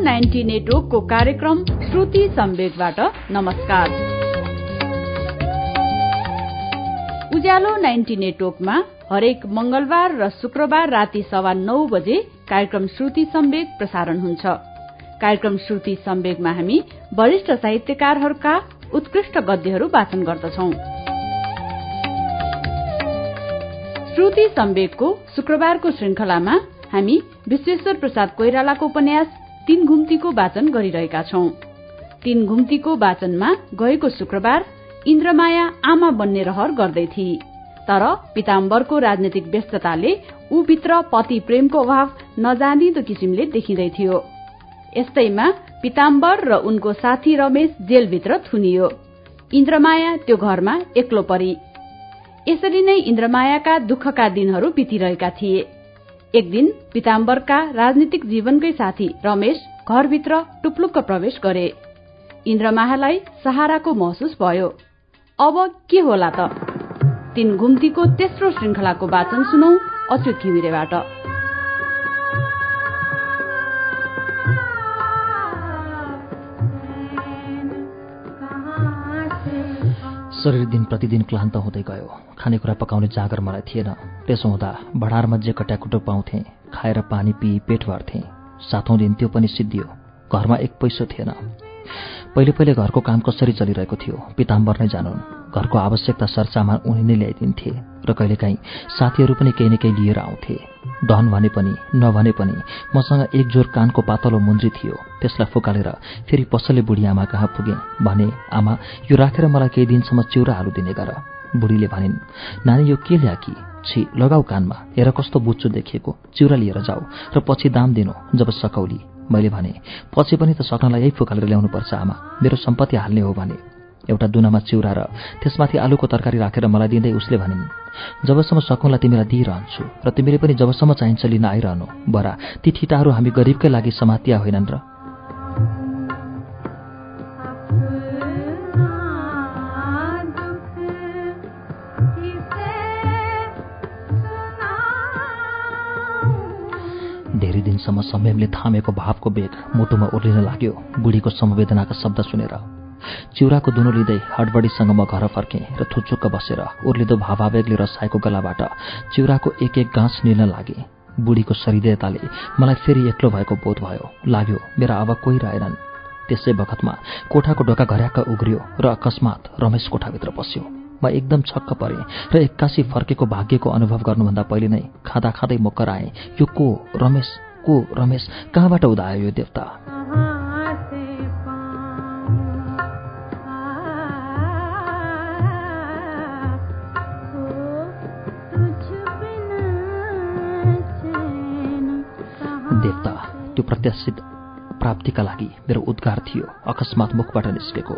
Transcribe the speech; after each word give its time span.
Ninety 0.00 0.42
नेटवर्कको 0.44 1.00
कार्यक्रम 1.00 1.64
श्रुति 1.64 2.28
सम्वेकबाट। 2.28 2.98
नमस्कार। 3.30 3.88
उज्यालो 7.34 7.76
नाइन्टी 7.76 8.16
नेटवर्कमा 8.16 8.76
हरेक 9.12 9.46
मंगलबार 9.46 10.14
र 10.16 10.28
शुक्रबार 10.30 10.90
राति 10.90 11.22
सवा 11.22 11.52
नौ 11.52 11.86
बजे 11.86 12.20
कार्यक्रम 12.48 12.86
श्रुति 12.86 13.24
सम्वेक 13.24 13.68
प्रसारण 13.78 14.18
हुन्छ। 14.18 14.46
कार्यक्रम 15.20 15.56
श्रुति 15.56 15.96
सम्वेकमा 16.04 16.52
हामी 16.52 16.82
वरिष्ठ 17.14 17.50
साहित्यकारहरूका 17.52 18.56
उत्कृष्ट 18.94 19.38
गद्यहरू 19.38 19.86
वाचन 19.86 20.22
गर्दछौं। 20.22 20.70
श्रुति 24.14 24.48
सम्वेकको 24.56 25.12
शुक्रबारको 25.36 25.90
श्रृंखलामा 25.90 26.60
हामी 26.92 27.20
विश्वेश्वर 27.48 27.94
प्रसाद 27.94 28.30
कोइरालाको 28.36 28.86
उपन्यास 28.86 29.37
तीन 29.68 29.84
घुम्तीको 29.84 30.30
वाचन 30.32 30.68
गरिरहेका 30.68 31.22
छौं। 31.22 31.48
तीन 32.24 32.44
घुम्तीको 32.46 32.94
वाचनमा 32.96 33.48
गएको 33.74 34.08
शुक्रबार 34.08 34.64
इन्द्रमाया 35.06 35.64
आमा 35.84 36.10
बन्ने 36.10 36.42
रहर 36.42 36.70
गर्दै 36.72 37.04
थिए 37.06 37.36
तर 37.88 38.04
पिताम्बरको 38.34 38.98
राजनैतिक 38.98 39.46
व्यस्तताले 39.46 40.16
ऊभित्र 40.52 41.00
पति 41.12 41.40
प्रेमको 41.40 41.78
अभाव 41.78 42.08
नजानिदो 42.38 43.02
किसिमले 43.02 43.46
देखिँदै 43.52 43.88
थियो। 43.98 44.24
यस्तैमा 44.96 45.50
पिताम्बर 45.82 46.44
र 46.48 46.64
उनको 46.64 46.92
साथी 46.92 47.36
रमेश 47.36 47.76
जेलभित्र 47.88 48.38
थुनियो। 48.48 48.90
इन्द्रमाया 49.54 50.16
त्यो 50.16 50.36
घरमा 50.36 50.80
एक्लो 50.96 51.22
परी। 51.22 51.56
यसरी 52.48 52.82
नै 52.82 52.96
इन्द्रमायाका 53.04 53.78
दुःखका 53.84 54.28
दिनहरू 54.28 54.70
बितिरहेका 54.76 55.30
थिए। 55.30 55.60
एक 56.34 56.50
दिन 56.50 56.72
पिताम्बरका 56.92 57.70
राजनीतिक 57.70 58.26
जीवनकै 58.26 58.72
साथी 58.72 59.14
रमेश 59.24 59.60
घरभित्र 59.88 60.40
टुप्लुक्क 60.62 60.98
प्रवेश 60.98 61.40
गरे। 61.44 61.72
इन्द्रमायालाई 62.46 63.20
सहाराको 63.44 63.94
महसुस 63.94 64.36
भयो। 64.40 64.68
अब 65.40 65.74
के 65.90 66.00
होला 66.00 66.30
त? 66.30 66.40
तीन 67.34 67.56
घुम्तीको 67.56 68.04
तेस्रो 68.04 68.50
श्रृंखलाको 68.50 69.06
वाचन 69.06 69.44
सुनौ 69.44 69.70
अच्युत 70.10 70.36
घिमिरेबाट। 70.42 70.94
शरीर 80.48 80.66
दिन 80.66 80.84
प्रतिदिन 80.84 81.22
क्लान्त 81.28 81.56
हुँदै 81.56 81.82
गयो। 81.82 82.08
खानेकुरा 82.40 82.74
पकाउने 82.80 83.08
जागर 83.12 83.40
मलाई 83.40 83.60
थिएन। 83.68 83.88
त्यसो 84.26 84.48
हुँदा 84.48 84.70
भडारमा 84.96 85.36
जे 85.44 85.52
कट्याकुटो 85.52 85.98
पाउँथे 86.08 86.38
खाएर 86.72 87.00
पानी 87.12 87.32
पिई 87.36 87.58
पेट 87.68 87.84
भर्थेँ 87.84 88.24
सातौँ 88.70 88.98
दिन 88.98 89.12
त्यो 89.14 89.28
पनि 89.28 89.48
सिद्धियो। 89.48 89.84
घरमा 90.32 90.56
एक 90.64 90.72
पैसो 90.80 91.04
थिएन। 91.04 91.30
पहिले 92.34 92.52
पहिले 92.52 92.74
घरको 92.74 93.00
काम 93.00 93.20
कसरी 93.20 93.52
चलिरहेको 93.52 93.96
थियो 93.96 94.16
पिताम्बर 94.36 94.74
नै 94.80 94.88
जानुन्। 94.88 95.20
घरको 95.48 95.78
आवश्यकता 95.78 96.26
सरसामान 96.26 96.78
उनी 96.86 97.02
नै 97.02 97.14
ल्याइदिन्थे 97.14 97.70
र 98.08 98.12
कहिलेकाहीँ 98.12 98.56
साथीहरू 98.98 99.34
पनि 99.34 99.50
केही 99.52 99.70
न 99.70 99.76
केही 99.76 99.94
लिएर 99.96 100.18
आउँथे। 100.18 100.56
डन 101.04 101.24
भने 101.30 101.48
पनि 101.48 101.72
नभने 101.94 102.32
पनि 102.32 102.54
मसँग 102.96 103.34
एक 103.34 103.46
जोर 103.48 103.66
कानको 103.74 104.02
पातलो 104.02 104.38
मुन्द्री 104.38 104.70
थियो। 104.70 104.96
त्यसलाई 105.20 105.48
फुकालेर 105.52 105.88
फेरि 106.28 106.44
पसलले 106.52 106.82
बुढी 106.82 107.04
आमा 107.04 107.24
कहाँ 107.24 107.48
पुगेँ? 107.56 107.78
भने 108.02 108.28
आमा 108.52 108.72
यो 109.10 109.16
राखेर 109.16 109.46
मलाई 109.46 109.68
केही 109.68 109.86
दिनसम्म 109.86 110.22
चिउराहरू 110.32 110.70
दिने 110.70 110.92
गर। 110.92 111.10
बुढीले 111.56 111.86
भनिन् 111.86 112.16
नानी 112.66 112.90
यो 112.90 112.96
के 112.96 113.16
ल्या 113.16 113.34
कि? 113.34 113.54
छि 113.88 114.06
लगाऊ 114.16 114.42
कानमा। 114.42 114.76
हेर 114.96 115.10
कस्तो 115.10 115.40
बुच्चो 115.40 115.68
देखिएको 115.68 116.16
चिउरा 116.36 116.56
लिएर 116.56 116.80
जाऊ 116.82 117.00
र 117.36 117.40
पछि 117.40 117.68
दाम 117.68 117.94
दिनु 117.94 118.12
जब 118.34 118.50
सकौली। 118.52 119.17
मैले 119.30 119.48
भने 119.48 119.72
पछि 120.12 120.36
पनि 120.36 120.54
त 120.54 120.62
सक्नलाई 120.62 121.00
यही 121.00 121.10
फुकालेर 121.16 121.46
ल्याउनुपर्छ 121.46 121.94
आमा। 121.94 122.14
मेरो 122.42 122.56
सम्पत्ति 122.56 122.96
हाल्ने 122.96 123.20
हो 123.20 123.32
भने। 123.32 123.56
एउटा 124.08 124.26
दुनामा 124.26 124.58
चिउरा 124.64 124.92
र 124.92 125.00
त्यसमाथि 125.42 125.76
आलुको 125.78 126.06
तरकारी 126.06 126.38
राखेर 126.38 126.66
मलाई 126.66 126.88
दिँदै 126.88 127.12
उसले 127.12 127.36
भनिन् 127.36 127.64
जबसम्म 128.24 128.60
सकौँला 128.64 128.96
तिमीलाई 128.96 129.28
दिइरहन्छु 129.28 129.82
र 130.06 130.08
तिमीले 130.16 130.38
पनि 130.40 130.54
जबसम्म 130.54 130.92
चाहिन्छ 130.96 131.24
लिन 131.28 131.44
आइरहनु 131.44 131.86
बरा 132.08 132.32
ती 132.62 132.70
ठिटाहरू 132.70 133.10
हामी 133.10 133.30
गरिबकै 133.30 133.68
लागि 133.68 133.90
समातिया 133.92 134.38
होइनन् 134.38 134.70
र 134.72 134.97
दिनसम्म 147.78 148.00
संयमले 148.02 148.46
थामेको 148.50 148.92
भावको 148.92 149.30
बेग 149.30 149.50
मुटुमा 149.78 150.06
उर्लिन 150.10 150.42
लाग्यो। 150.42 150.72
बुढीको 150.98 151.30
समवेदनाका 151.30 151.94
शब्द 151.94 152.18
सुनेर। 152.26 152.54
चिउराको 153.38 153.70
दुनो 153.70 153.90
लिँदै 153.94 154.18
हडबडीसँग 154.34 154.90
म 154.90 155.06
घर 155.06 155.26
फर्केँ 155.30 155.78
र 155.78 155.86
थुचुक्क 155.86 156.26
बसेर 156.26 156.60
उर्लिँदो 156.82 157.16
भावावेगले 157.16 157.76
रसाएको 157.78 158.18
गलाबाट 158.18 158.60
चिउराको 159.14 159.48
एक 159.62 159.78
एक 159.78 159.88
गाँस 159.94 160.20
निल्न 160.26 160.50
लागे। 160.50 160.76
बुढीको 161.22 161.54
शरीरताले 161.54 162.20
मलाई 162.58 162.74
फेरि 162.82 163.08
एक्लो 163.08 163.30
भएको 163.30 163.54
बोध 163.62 163.78
भयो। 163.78 164.10
लाग्यो 164.26 164.58
मेरा 164.78 164.94
अब 164.98 165.14
कोही 165.22 165.38
रहेनन्। 165.38 165.78
त्यसै 166.28 166.52
बखतमा 166.58 166.92
कोठाको 167.30 167.62
ढोका 167.64 167.84
घर्याक्क 167.86 168.18
उग्रियो 168.26 168.60
र 168.82 168.86
अकस्मात 168.98 169.40
रमेश 169.62 169.86
कोठाभित्र 169.88 170.30
पस्यो 170.34 170.62
म 170.98 171.08
एकदम 171.08 171.40
छक्क 171.46 171.72
परेँ 171.78 172.02
र 172.34 172.36
एक्कासी 172.42 172.82
फर्केको 172.90 173.26
भाग्यको 173.26 173.70
अनुभव 173.70 174.00
गर्नुभन्दा 174.02 174.42
पहिले 174.50 174.68
नै 174.68 174.82
खाँदा 175.06 175.30
खाँदै 175.30 175.58
म 175.62 175.70
कराएँ 175.70 176.10
यो 176.40 176.46
को? 176.50 176.66
रमेश? 176.96 177.28
को 177.68 177.84
रमेश 177.98 178.28
कहाँबाट 178.54 178.84
उदायो 178.84 179.24
यो 179.24 179.30
देवता? 179.30 179.64
देवता 192.82 193.12
त्यो 193.54 193.62
प्रत्याशित 193.62 194.37
प्राप्तिका 194.80 195.22
लागि 195.22 195.48
मेरो 195.68 195.80
उद्गार 195.80 196.18
थियो। 196.26 196.46
अकस्मात 196.66 197.14
मुखबाट 197.14 197.46
निस्केको। 197.58 197.94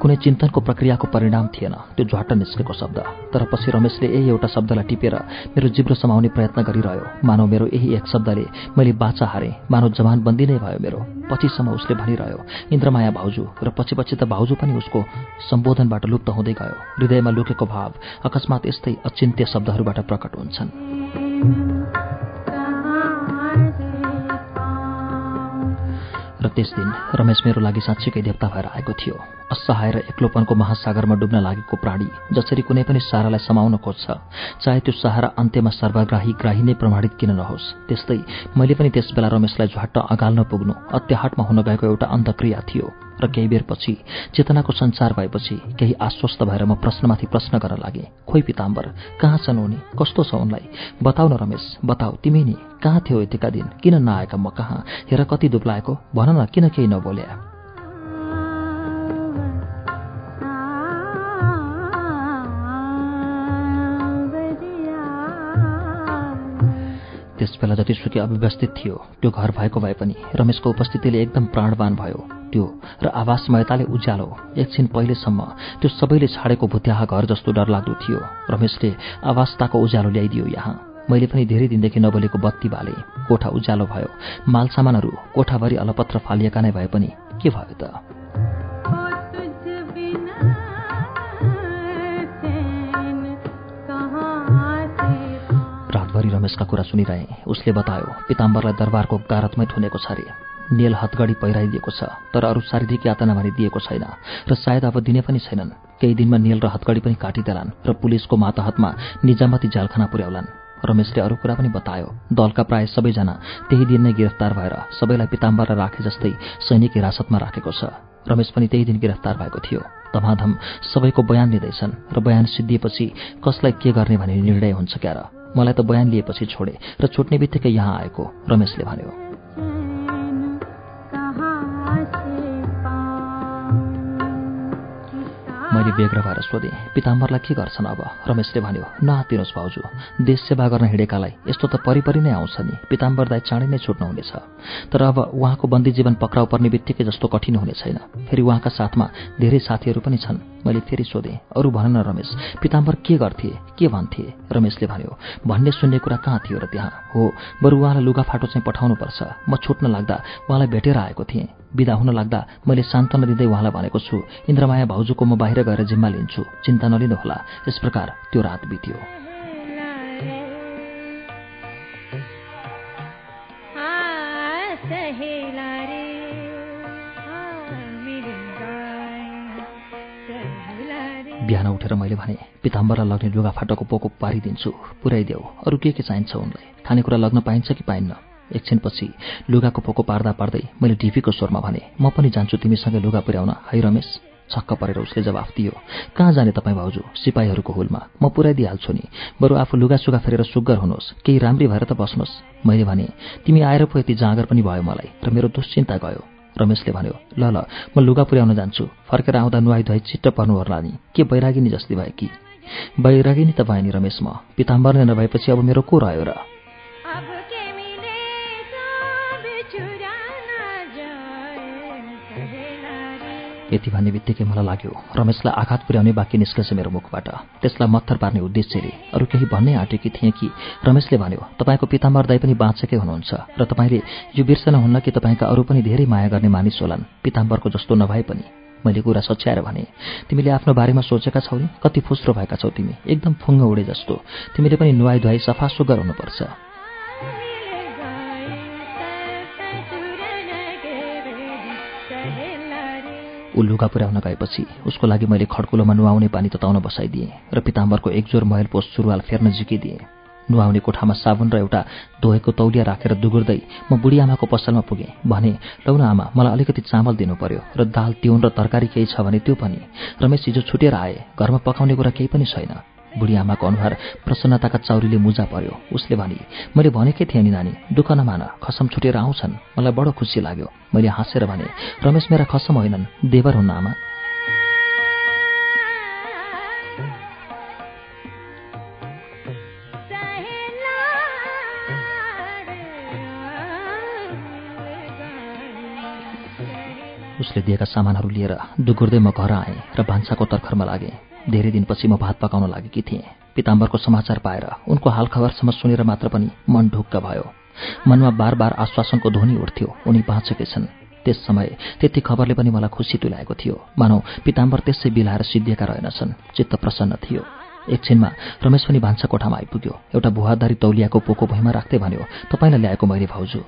कुनै 0.00 0.16
चिन्तनको 0.16 0.60
प्रक्रियाको 0.60 1.06
परिणाम 1.06 1.46
थिएन। 1.54 1.74
त्यो 1.96 2.04
झ्वाट 2.04 2.32
निस्केको 2.32 2.72
शब्द। 2.72 2.98
तर 3.32 3.44
पछि 3.52 3.70
रमेशले 3.70 4.08
यही 4.08 4.28
एउटा 4.28 4.48
शब्दलाई 4.48 4.84
टिपेर 4.84 5.14
मेरो 5.54 5.68
जिब्रो 5.68 5.94
समाउने 5.94 6.28
प्रयत्न 6.28 6.62
गरिरह्यो। 6.62 7.04
मानव 7.24 7.46
मेरो 7.46 7.66
यही 7.66 7.94
एक 7.94 8.06
शब्दले 8.06 8.46
मैले 8.78 8.92
बाचा 8.92 9.26
हारेँ। 9.26 9.54
मानव 9.70 9.88
जवानबन्दी 9.96 10.46
नै 10.46 10.58
भयो 10.58 10.78
मेरो। 10.80 11.00
पछिसम्म 11.30 11.68
उसले 11.70 11.94
भनिरह्यो 11.96 12.38
इन्द्रमाया 12.72 13.10
भाउजू 13.10 13.44
र 13.62 13.68
पछि 13.78 13.94
पछि 13.96 14.16
त 14.16 14.24
भाउजू 14.24 14.54
पनि 14.60 14.76
उसको 14.76 15.00
सम्बोधनबाट 15.50 16.04
लुप्त 16.06 16.28
हुँदै 16.28 16.52
गयो। 16.52 16.76
हृदयमा 16.98 17.30
लुकेको 17.30 17.66
भाव 17.66 17.90
अकस्मात 18.24 18.66
यस्तै 18.66 18.94
अचिन्त्य 19.06 19.44
शब्दहरूबाट 19.44 19.98
प्रकट 20.04 20.32
हुन्छन्। 20.36 22.03
र 26.44 26.48
त्यस 26.48 26.74
दिन 26.76 26.92
रमेश 27.14 27.42
मेरो 27.46 27.60
लागि 27.60 27.80
साँच्चीकै 27.80 28.22
देवता 28.22 28.46
भएर 28.48 28.66
आएको 28.66 28.92
थियो। 28.92 29.16
असहाय 29.52 29.90
र 29.90 29.96
एक्लोपनको 30.08 30.54
महासागरमा 30.54 31.14
डुब्न 31.20 31.40
लागेको 31.44 31.76
प्राणी 31.76 32.06
जसरी 32.32 32.62
कुनै 32.68 32.82
पनि 32.88 33.00
सारालाई 33.00 33.44
समाउन 33.44 33.76
खोज्छ 33.84 34.06
चाहे 34.64 34.80
त्यो 34.80 34.92
सहारा 34.96 35.28
अन्त्यमा 35.36 35.70
सर्वग्राही 35.70 36.32
ग्राही 36.40 36.62
नै 36.62 36.74
प्रमाणित 36.80 37.14
किन 37.20 37.30
नहोस् 37.36 37.72
त्यस्तै 37.88 38.18
मैले 38.56 38.74
पनि 38.74 38.90
त्यसबेला 38.96 39.28
रमेशलाई 39.36 39.68
झट्ट 39.76 39.96
अगाल्न 40.10 40.42
पुग्नु 40.50 40.74
अत्याहटमा 40.96 41.44
हुन 41.44 41.62
गएको 41.62 41.86
एउटा 41.86 42.06
अन्तक्रिया 42.16 42.60
थियो 42.68 42.86
र 43.20 43.26
केही 43.28 43.48
बेरपछि 43.48 43.94
चेतनाको 44.34 44.72
संसार 44.72 45.12
भएपछि 45.12 45.56
केही 45.78 45.94
आश्वस्त 46.00 46.42
भएर 46.42 46.64
म 46.64 46.74
प्रश्नमाथि 46.80 47.26
प्रश्न 47.26 47.58
गर्न 47.58 47.78
लागेँ 47.78 48.06
खोइ 48.28 48.42
पिताम्बर 48.42 48.84
कहाँ 49.20 49.38
छन् 49.38 49.58
उनी? 49.58 49.78
कस्तो 50.00 50.24
छ 50.24 50.34
उनलाई? 50.34 50.68
बताउ 51.02 51.28
न 51.28 51.36
रमेश 51.36 51.64
बताऊ 51.84 52.16
तिमी 52.24 52.44
नि 52.44 52.56
कहाँ 52.82 53.00
थियो 53.00 53.22
यतिका 53.22 53.50
दिन? 53.50 53.66
किन 53.82 54.02
नआएका 54.02 54.36
म 54.36 54.50
कहाँ? 54.50 54.84
हेर 55.10 55.24
कति 55.24 55.48
दुब्लाएको? 55.48 55.98
भन 56.14 56.28
न 56.36 56.46
किन 56.46 56.68
केही 56.68 56.88
नबोल्या? 56.88 57.53
त्यसबेला 67.38 67.74
जतिसुकै 67.74 68.20
अव्यवस्थित 68.20 68.70
थियो 68.78 68.96
त्यो 69.20 69.30
घर 69.30 69.50
भएको 69.58 69.80
भए 69.80 69.94
पनि 70.00 70.14
रमेशको 70.40 70.70
उपस्थितिले 70.70 71.18
एकदम 71.22 71.44
प्राणवान 71.54 71.94
भयो। 71.94 72.20
त्यो 72.52 72.64
र 73.02 73.06
आवासमयताले 73.10 73.84
उज्यालो। 73.94 74.28
एकछिन 74.62 74.86
पहिलेसम्म 74.94 75.40
त्यो 75.80 75.88
सबैले 75.98 76.26
छाडेको 76.34 76.66
भुत्याहा 76.66 77.04
घर 77.10 77.24
जस्तो 77.30 77.50
डरलाग्दो 77.58 77.94
थियो। 78.02 78.20
रमेशले 78.54 78.90
आवासताको 79.30 79.76
उज्यालो 79.84 80.10
ल्याइदियो 80.14 80.46
यहाँ। 80.56 80.74
मैले 81.10 81.26
पनि 81.26 81.44
धेरै 81.50 81.66
दिनदेखि 81.68 82.00
नबोलेको 82.00 82.38
बत्ती 82.38 82.68
बाले। 82.70 82.94
कोठा 83.28 83.48
उज्यालो 83.58 83.84
भयो। 83.92 84.08
मालसामानहरू 84.48 85.10
कोठाभरि 85.34 85.76
अलपत्र 85.82 86.18
फालिएका 86.26 86.60
नै 86.60 86.70
भए 86.70 86.86
पनि। 86.86 87.10
के 87.42 87.48
भयो 87.50 87.74
त? 87.82 87.82
रमेशका 96.34 96.64
कुरा 96.64 96.84
सुनिरहे। 96.90 97.46
उसले 97.46 97.72
बतायो 97.72 98.08
पिताम्बरलाई 98.28 98.74
दरबारको 98.80 99.16
गारतमै 99.30 99.66
थुनेको 99.72 99.98
छ 99.98 100.10
अरे 100.12 100.26
नेल 100.72 100.94
हतगडी 100.96 101.34
पहिराइदिएको 101.42 101.90
छ 101.92 102.08
तर 102.32 102.44
अरू 102.44 102.60
शारीरिक 102.64 103.06
यातना 103.06 103.34
भने 103.36 103.50
दिएको 103.52 103.80
छैन 103.84 104.04
र 104.48 104.52
सायद 104.56 104.84
अब 104.88 104.96
दिने 105.04 105.20
पनि 105.20 105.38
छैनन्। 105.38 106.00
केही 106.00 106.14
दिनमा 106.16 106.38
नेल 106.40 106.58
र 106.64 106.66
हतगडी 106.72 107.00
पनि 107.04 107.16
काटिदेलान् 107.20 107.74
र 107.86 107.92
पुलिसको 108.00 108.34
माताहतमा 108.36 108.90
निजामती 109.24 109.68
जालखाना 109.68 110.06
पुर्याउलान्। 110.08 110.48
रमेशले 110.84 111.20
अरू 111.20 111.36
कुरा 111.40 111.54
पनि 111.54 111.68
बतायो 111.68 112.08
दलका 112.32 112.62
प्राय 112.64 112.86
सबैजना 112.92 113.34
त्यही 113.68 113.84
दिन 113.86 114.00
नै 114.04 114.12
गिरफ्तार 114.16 114.52
भएर 114.52 114.74
सबैलाई 115.00 115.28
पिताम्बर 115.32 115.76
राखे 115.76 116.00
जस्तै 116.04 116.32
सैनिक 116.64 116.92
हिरासतमा 116.96 117.38
राखेको 117.44 117.72
छ। 117.72 117.92
रमेश 118.24 118.48
पनि 118.56 118.68
त्यही 118.68 118.84
दिन 118.88 118.98
गिरफ्तार 119.04 119.36
भएको 119.36 119.60
थियो। 119.64 119.80
धमाधम 120.16 120.52
सबैको 120.92 121.22
बयान 121.28 121.48
लिँदैछन् 121.52 121.92
र 122.08 122.20
बयान 122.20 122.44
सिद्धिएपछि 122.48 123.06
कसलाई 123.44 123.72
के 123.80 123.92
गर्ने 123.92 124.16
भन्ने 124.16 124.40
निर्णय 124.40 124.72
हुन्छ 124.72 124.96
क्यार? 124.96 125.43
मलाई 125.56 125.74
त 125.74 125.80
बयान 125.80 126.10
लिएपछि 126.10 126.46
छोडे 126.46 126.74
र 127.00 127.06
छुट्ने 127.06 127.38
बित्तिकै 127.38 127.70
यहाँ 127.70 127.94
आएको 127.98 128.22
रमेशले 128.50 128.84
भन्यो। 128.84 129.10
मैले 135.74 135.90
बेग्र 135.98 136.20
भएर 136.22 136.40
सोधेँ 136.46 136.70
पिताम्बरलाई 136.94 137.40
के 137.42 137.54
गर्छन् 137.54 137.86
अब? 137.86 138.00
रमेशले 138.30 138.60
भन्यो 138.62 138.84
नहातिनुहोस् 139.02 139.54
भाउजू 139.58 139.80
देश 140.22 140.40
सेवा 140.46 140.68
गर्न 140.70 140.86
हिँडेकालाई 140.86 141.50
यस्तो 141.50 141.66
त 141.66 141.82
परिपरि 141.82 142.20
नै 142.22 142.30
आउँछ 142.30 142.56
नि 142.62 142.74
पिताम्बर 142.86 143.26
दाई 143.28 143.40
चाँडै 143.42 143.66
नै 143.66 143.78
छुट्नुहुनेछ 143.82 144.32
तर 144.94 145.02
अब 145.02 145.18
उहाँको 145.34 145.66
बन्दी 145.66 145.90
जीवन 145.98 146.14
पक्राउ 146.22 146.46
पर्ने 146.46 146.70
बित्तिकै 146.70 147.04
जस्तो 147.04 147.26
कठिन 147.26 147.56
हुने 147.58 147.74
छैन। 147.74 147.98
फेरि 148.30 148.42
उहाँका 148.42 148.70
साथमा 148.70 149.06
धेरै 149.42 149.58
साथीहरू 149.58 150.00
पनि 150.00 150.18
छन्। 150.22 150.53
मैले 150.66 150.80
फेरि 150.80 151.04
सोधेँ 151.04 151.38
अरू 151.56 151.70
भन 151.70 151.96
न 151.96 152.02
रमेश 152.02 152.30
पिताम्बर 152.62 152.94
के 153.06 153.14
गर्थे 153.18 153.50
के 153.78 153.88
भन्थे? 153.88 154.24
रमेशले 154.52 154.86
भन्यो 154.88 155.18
भन्ने 155.46 155.70
सुन्ने 155.70 155.98
कुरा 155.98 156.16
कहाँ 156.24 156.40
थियो 156.44 156.58
र 156.58 156.66
त्यहाँ? 156.72 156.90
हो 157.14 157.20
बरु 157.62 157.76
उहाँलाई 157.78 158.04
लुगाफाटो 158.04 158.46
चाहिँ 158.46 158.64
पठाउनुपर्छ। 158.66 159.18
म 159.48 159.56
छुट्न 159.56 159.86
लाग्दा 159.90 160.16
उहाँलाई 160.48 160.68
भेटेर 160.68 160.96
आएको 160.98 161.24
थिएँ। 161.24 161.48
विदा 161.76 161.94
हुन 161.94 162.14
लाग्दा 162.14 162.40
मैले 162.68 162.82
सान्त्वना 162.82 163.26
दिँदै 163.26 163.46
उहाँलाई 163.50 163.72
भनेको 163.72 163.98
छु 163.98 164.16
इन्द्रमाया 164.48 164.86
भाउजूको 164.86 165.24
म 165.24 165.36
बाहिर 165.36 165.62
गएर 165.66 165.84
जिम्मा 165.90 166.08
लिन्छु 166.08 166.42
चिन्ता 166.64 166.86
नलिनुहोला। 166.88 167.36
यस 167.68 167.78
प्रकार 167.82 168.08
त्यो 168.30 168.40
रात 168.42 168.66
बित्यो। 168.70 169.23
बिहान 181.44 181.66
उठेर 181.66 181.94
मैले 181.94 182.14
भने 182.14 182.36
पिताम्बरलाई 182.62 183.08
लग्ने 183.08 183.30
लुगाफाटाको 183.30 183.84
पोको 183.84 184.08
पारिदिन्छु 184.20 184.70
पुर्याइदेऊ 185.02 185.40
अरू 185.66 185.76
के 185.78 185.92
के 185.92 186.02
चाहिन्छ 186.02 186.36
उनलाई? 186.36 186.64
खानेकुरा 186.86 187.16
लग्न 187.16 187.40
पाइन्छ 187.40 187.72
कि 187.72 187.84
पाइन्न? 187.84 188.12
एकछिनपछि 188.52 189.08
लुगाको 189.50 189.80
पोको 189.80 190.02
पार्दा 190.02 190.32
पार्दै 190.32 190.62
मैले 190.82 190.94
ढिपीको 190.94 191.30
स्वरमा 191.32 191.60
भने 191.60 191.80
म 192.00 192.10
पनि 192.10 192.30
जान्छु 192.30 192.56
तिमीसँगै 192.56 193.00
लुगा 193.00 193.20
पुर्याउन 193.20 193.50
है 193.72 193.80
रमेश? 193.80 194.08
छक्क 194.50 194.72
परेर 194.76 194.98
उसले 194.98 195.22
जवाफ 195.22 195.48
दियो 195.56 195.72
कहाँ 196.16 196.32
जाने 196.32 196.52
तपाईँ 196.52 196.76
भाउजू? 196.76 197.00
सिपाहीहरूको 197.16 197.72
हुलमा। 197.72 198.00
म 198.22 198.28
पुऱ्याइदिइहाल्छु 198.28 198.92
नि। 198.92 199.04
बरु 199.40 199.54
आफू 199.56 199.76
लुगासुगा 199.76 200.18
फेरेर 200.18 200.42
सुग्गर 200.44 200.76
हुनुहोस्। 200.76 201.24
केही 201.24 201.38
राम्री 201.38 201.66
भएर 201.66 201.84
त 201.84 201.92
बस्नुहोस्। 201.96 202.66
मैले 202.66 202.84
भने 202.84 203.08
तिमी 203.44 203.60
आएर 203.60 203.84
पो 203.88 203.98
यति 203.98 204.14
जाँगर 204.14 204.44
पनि 204.44 204.62
भयो 204.62 204.82
मलाई 204.82 205.08
र 205.24 205.30
मेरो 205.32 205.48
दुश्चिन्ता 205.48 205.96
गयो। 205.96 206.33
रमेशले 206.60 206.92
भन्यो 206.92 207.14
ल 207.38 207.42
ल 207.50 207.56
म 207.96 208.00
लुगा 208.00 208.24
पुर्याउन 208.24 208.54
जान्छु। 208.54 208.84
फर्केर 209.08 209.36
आउँदा 209.36 209.58
नुहाई 209.60 209.82
धुवाई 209.82 210.30
पर्नु 210.36 210.54
होला 210.54 210.80
नि। 210.80 210.92
के 211.14 211.22
बैरागिनी 211.24 211.70
जस्तै 211.70 211.94
भयो 211.94 212.12
कि 212.18 212.28
बैरागिनी 213.00 213.52
त 213.52 213.60
भयो 213.62 213.82
नि 213.82 213.90
रमेश 213.90 214.18
म। 214.22 214.28
पिताम्बर 214.56 214.94
नै 214.94 215.04
नभएपछि 215.04 215.52
अब 215.52 215.58
मेरो 215.64 215.82
को 215.82 215.98
रह्यो 215.98 216.24
र? 216.24 216.53
यति 223.72 223.90
भन्ने 223.90 224.10
बित्तिकै 224.12 224.44
मलाई 224.44 224.64
लाग्यो 224.64 224.92
रमेशलाई 225.16 225.54
आघात 225.56 225.80
पुर्याउने 225.88 226.12
बाँकी 226.12 226.38
निस्कछ 226.38 226.72
मेरो 226.72 226.90
मुखबाट। 226.90 227.28
त्यसलाई 227.62 227.88
मत्थर 227.88 228.16
पार्ने 228.20 228.40
उद्देश्यले 228.40 228.92
अरू 229.16 229.24
केही 229.24 229.46
भन्नै 229.48 229.74
आँटेकी 229.74 230.10
थिएँ 230.10 230.32
कि 230.36 230.46
रमेशले 230.84 231.18
भन्यो 231.18 231.40
तपाईँको 231.60 231.86
पिताम्बर 231.86 232.26
दाई 232.26 232.38
पनि 232.44 232.54
बाँचेकै 232.54 232.96
हुनुहुन्छ 232.96 233.30
र 233.58 233.64
तपाईँले 233.64 234.00
यो 234.36 234.44
बिर्सनुहुन्न 234.44 235.00
कि 235.00 235.10
तपाईँका 235.16 235.46
अरू 235.46 235.62
पनि 235.64 235.80
धेरै 235.82 236.04
माया 236.04 236.28
गर्ने 236.28 236.48
मानिस 236.48 236.78
होलान् 236.82 237.08
पिताम्बरको 237.24 237.70
जस्तो 237.72 237.94
नभए 237.94 238.22
पनि। 238.28 238.44
मैले 238.84 239.00
कुरा 239.00 239.20
सच्याएर 239.24 239.60
भने 239.64 239.84
तिमीले 240.28 240.50
आफ्नो 240.60 240.74
बारेमा 240.76 241.00
सोचेका 241.00 241.40
छौ 241.40 241.56
नि? 241.56 241.66
कति 241.80 242.00
फुस्रो 242.04 242.32
भएका 242.36 242.56
छौ 242.60 242.68
तिमी? 242.68 242.94
एकदम 243.08 243.32
फुङ्ग 243.40 243.62
उडे 243.64 243.84
जस्तो। 243.88 244.14
तिमीले 244.56 244.76
पनि 244.76 244.92
नुहाई 244.92 245.18
धुवाई 245.24 245.38
सफा 245.40 245.66
सुग्घर 245.72 245.98
हुनुपर्छ। 246.04 246.73
ऊ 253.56 253.62
लुगा 253.62 253.86
पुर्याउन 253.86 254.18
गएपछि 254.20 254.66
उसको 254.86 255.06
लागि 255.06 255.26
मैले 255.26 255.46
खड्कुलोमा 255.46 255.94
नुहाउने 255.94 256.28
पानी 256.28 256.48
तताउन 256.48 256.78
बसाइदिएँ 256.80 257.30
र 257.54 257.60
पिताम्बरको 257.60 258.10
एकजोर 258.10 258.44
महल 258.44 258.66
पोस्ट 258.72 258.88
सुरुवाल 258.96 259.20
फेर्न 259.20 259.50
झिकिदिएँ। 259.50 259.98
नुहाउने 260.50 260.78
कोठामा 260.78 261.14
साबुन 261.14 261.50
र 261.50 261.56
एउटा 261.56 261.80
धोएको 262.22 262.52
तौलिया 262.52 262.84
राखेर 262.84 263.14
दुगुर्दै 263.16 263.60
म 263.92 263.96
बुढी 263.96 264.18
आमाको 264.18 264.46
पसलमा 264.46 264.80
पुगेँ 264.84 265.12
भने 265.24 265.52
लौन 265.88 266.00
आमा 266.02 266.30
मलाई 266.36 266.52
अलिकति 266.52 266.80
चामल 266.84 267.16
दिनु 267.16 267.34
पर्यो 267.40 267.60
र 267.78 267.84
दाल 267.88 268.12
तिउन 268.20 268.42
र 268.44 268.48
तरकारी 268.52 268.86
केही 268.92 269.06
छ 269.06 269.20
भने 269.24 269.38
त्यो 269.40 269.54
पनि। 269.54 269.78
रमेश 270.22 270.44
हिजो 270.46 270.60
छुटेर 270.68 270.94
आए 270.94 271.16
घरमा 271.38 271.58
पकाउने 271.64 271.94
कुरा 271.96 272.10
केही 272.10 272.28
पनि 272.28 272.44
छैन। 272.44 272.93
बुढी 273.18 273.34
आमाको 273.34 273.66
अनुहार 273.66 273.92
प्रसन्नताका 274.24 274.78
चौरीले 274.78 275.18
मुजा 275.18 275.44
पर्यो। 275.46 275.74
उसले 275.94 276.16
भने 276.16 276.38
मैले 276.76 276.90
भनेकै 276.90 277.24
थिएँ 277.24 277.42
नि 277.42 277.50
नानी 277.50 277.72
दुःख 277.94 278.10
नमान 278.12 278.42
खसम 278.62 278.86
छुटेर 278.88 279.16
आउँछन्। 279.16 279.78
मलाई 279.78 279.92
बडो 279.92 280.10
खुसी 280.18 280.40
लाग्यो। 280.40 280.68
मैले 280.94 281.08
हाँसेर 281.08 281.46
भने 281.46 281.66
रमेश 282.02 282.26
मेरा 282.30 282.44
खसम 282.44 282.74
होइनन् 282.74 283.30
देवर 283.30 283.54
हुन्न 283.54 283.70
आमा। 283.70 283.92
उसले 297.34 297.62
दिएका 297.62 297.84
सामानहरू 297.84 298.28
लिएर 298.28 298.52
दुगुर्दै 298.80 299.18
म 299.18 299.30
घर 299.30 299.52
आएँ 299.52 299.78
र 299.98 300.02
भान्साको 300.02 300.44
तर्खरमा 300.44 300.84
लागेँ। 300.84 301.33
धेरै 301.50 301.70
दिनपछि 301.70 302.08
म 302.08 302.16
भात 302.16 302.36
पकाउन 302.40 302.70
लागेकी 302.70 303.02
थिएँ। 303.02 303.22
पिताम्बरको 303.56 303.98
समाचार 303.98 304.38
पाएर 304.38 304.64
उनको 304.88 305.10
हालखबरसम्म 305.10 305.70
सुनेर 305.70 306.02
मात्र 306.02 306.28
पनि 306.28 306.48
मन 306.68 306.88
ढुक्क 306.88 307.16
भयो। 307.16 307.44
मनमा 308.08 308.30
बार 308.30 308.54
बार 308.54 308.72
आश्वासनको 308.78 309.30
ध्वनि 309.30 309.56
उठ्थ्यो। 309.56 309.88
उनी 310.06 310.20
बाँचेकै 310.28 310.64
छन्। 310.64 310.86
त्यस 311.24 311.38
समय 311.46 311.68
त्यति 312.00 312.20
खबरले 312.20 312.54
पनि 312.54 312.70
मलाई 312.70 312.88
खुसी 312.88 313.18
तुल्याएको 313.18 313.54
थियो। 313.54 313.76
मानौ 313.98 314.18
पिताम्बर 314.44 314.80
त्यसै 314.86 315.10
बिलाएर 315.10 315.42
सिद्धिएका 315.42 315.84
रहेनछन्। 315.84 316.36
चित्त 316.56 316.74
प्रसन्न 316.80 317.16
थियो। 317.22 317.42
एकछिनमा 317.92 318.30
रमेश 318.64 318.84
पनि 318.88 318.98
भान्सा 318.98 319.26
कोठामा 319.28 319.56
आइपुग्यो। 319.56 319.94
एउटा 320.14 320.30
भुवादारी 320.30 320.74
तौलियाको 320.74 321.18
पोको 321.20 321.44
भुइँमा 321.46 321.70
राख्दै 321.70 321.98
भन्यो 321.98 322.22
तपाईँलाई 322.52 322.80
ल्याएको 322.80 323.06
मैले 323.06 323.26
भाउजू। 323.26 323.60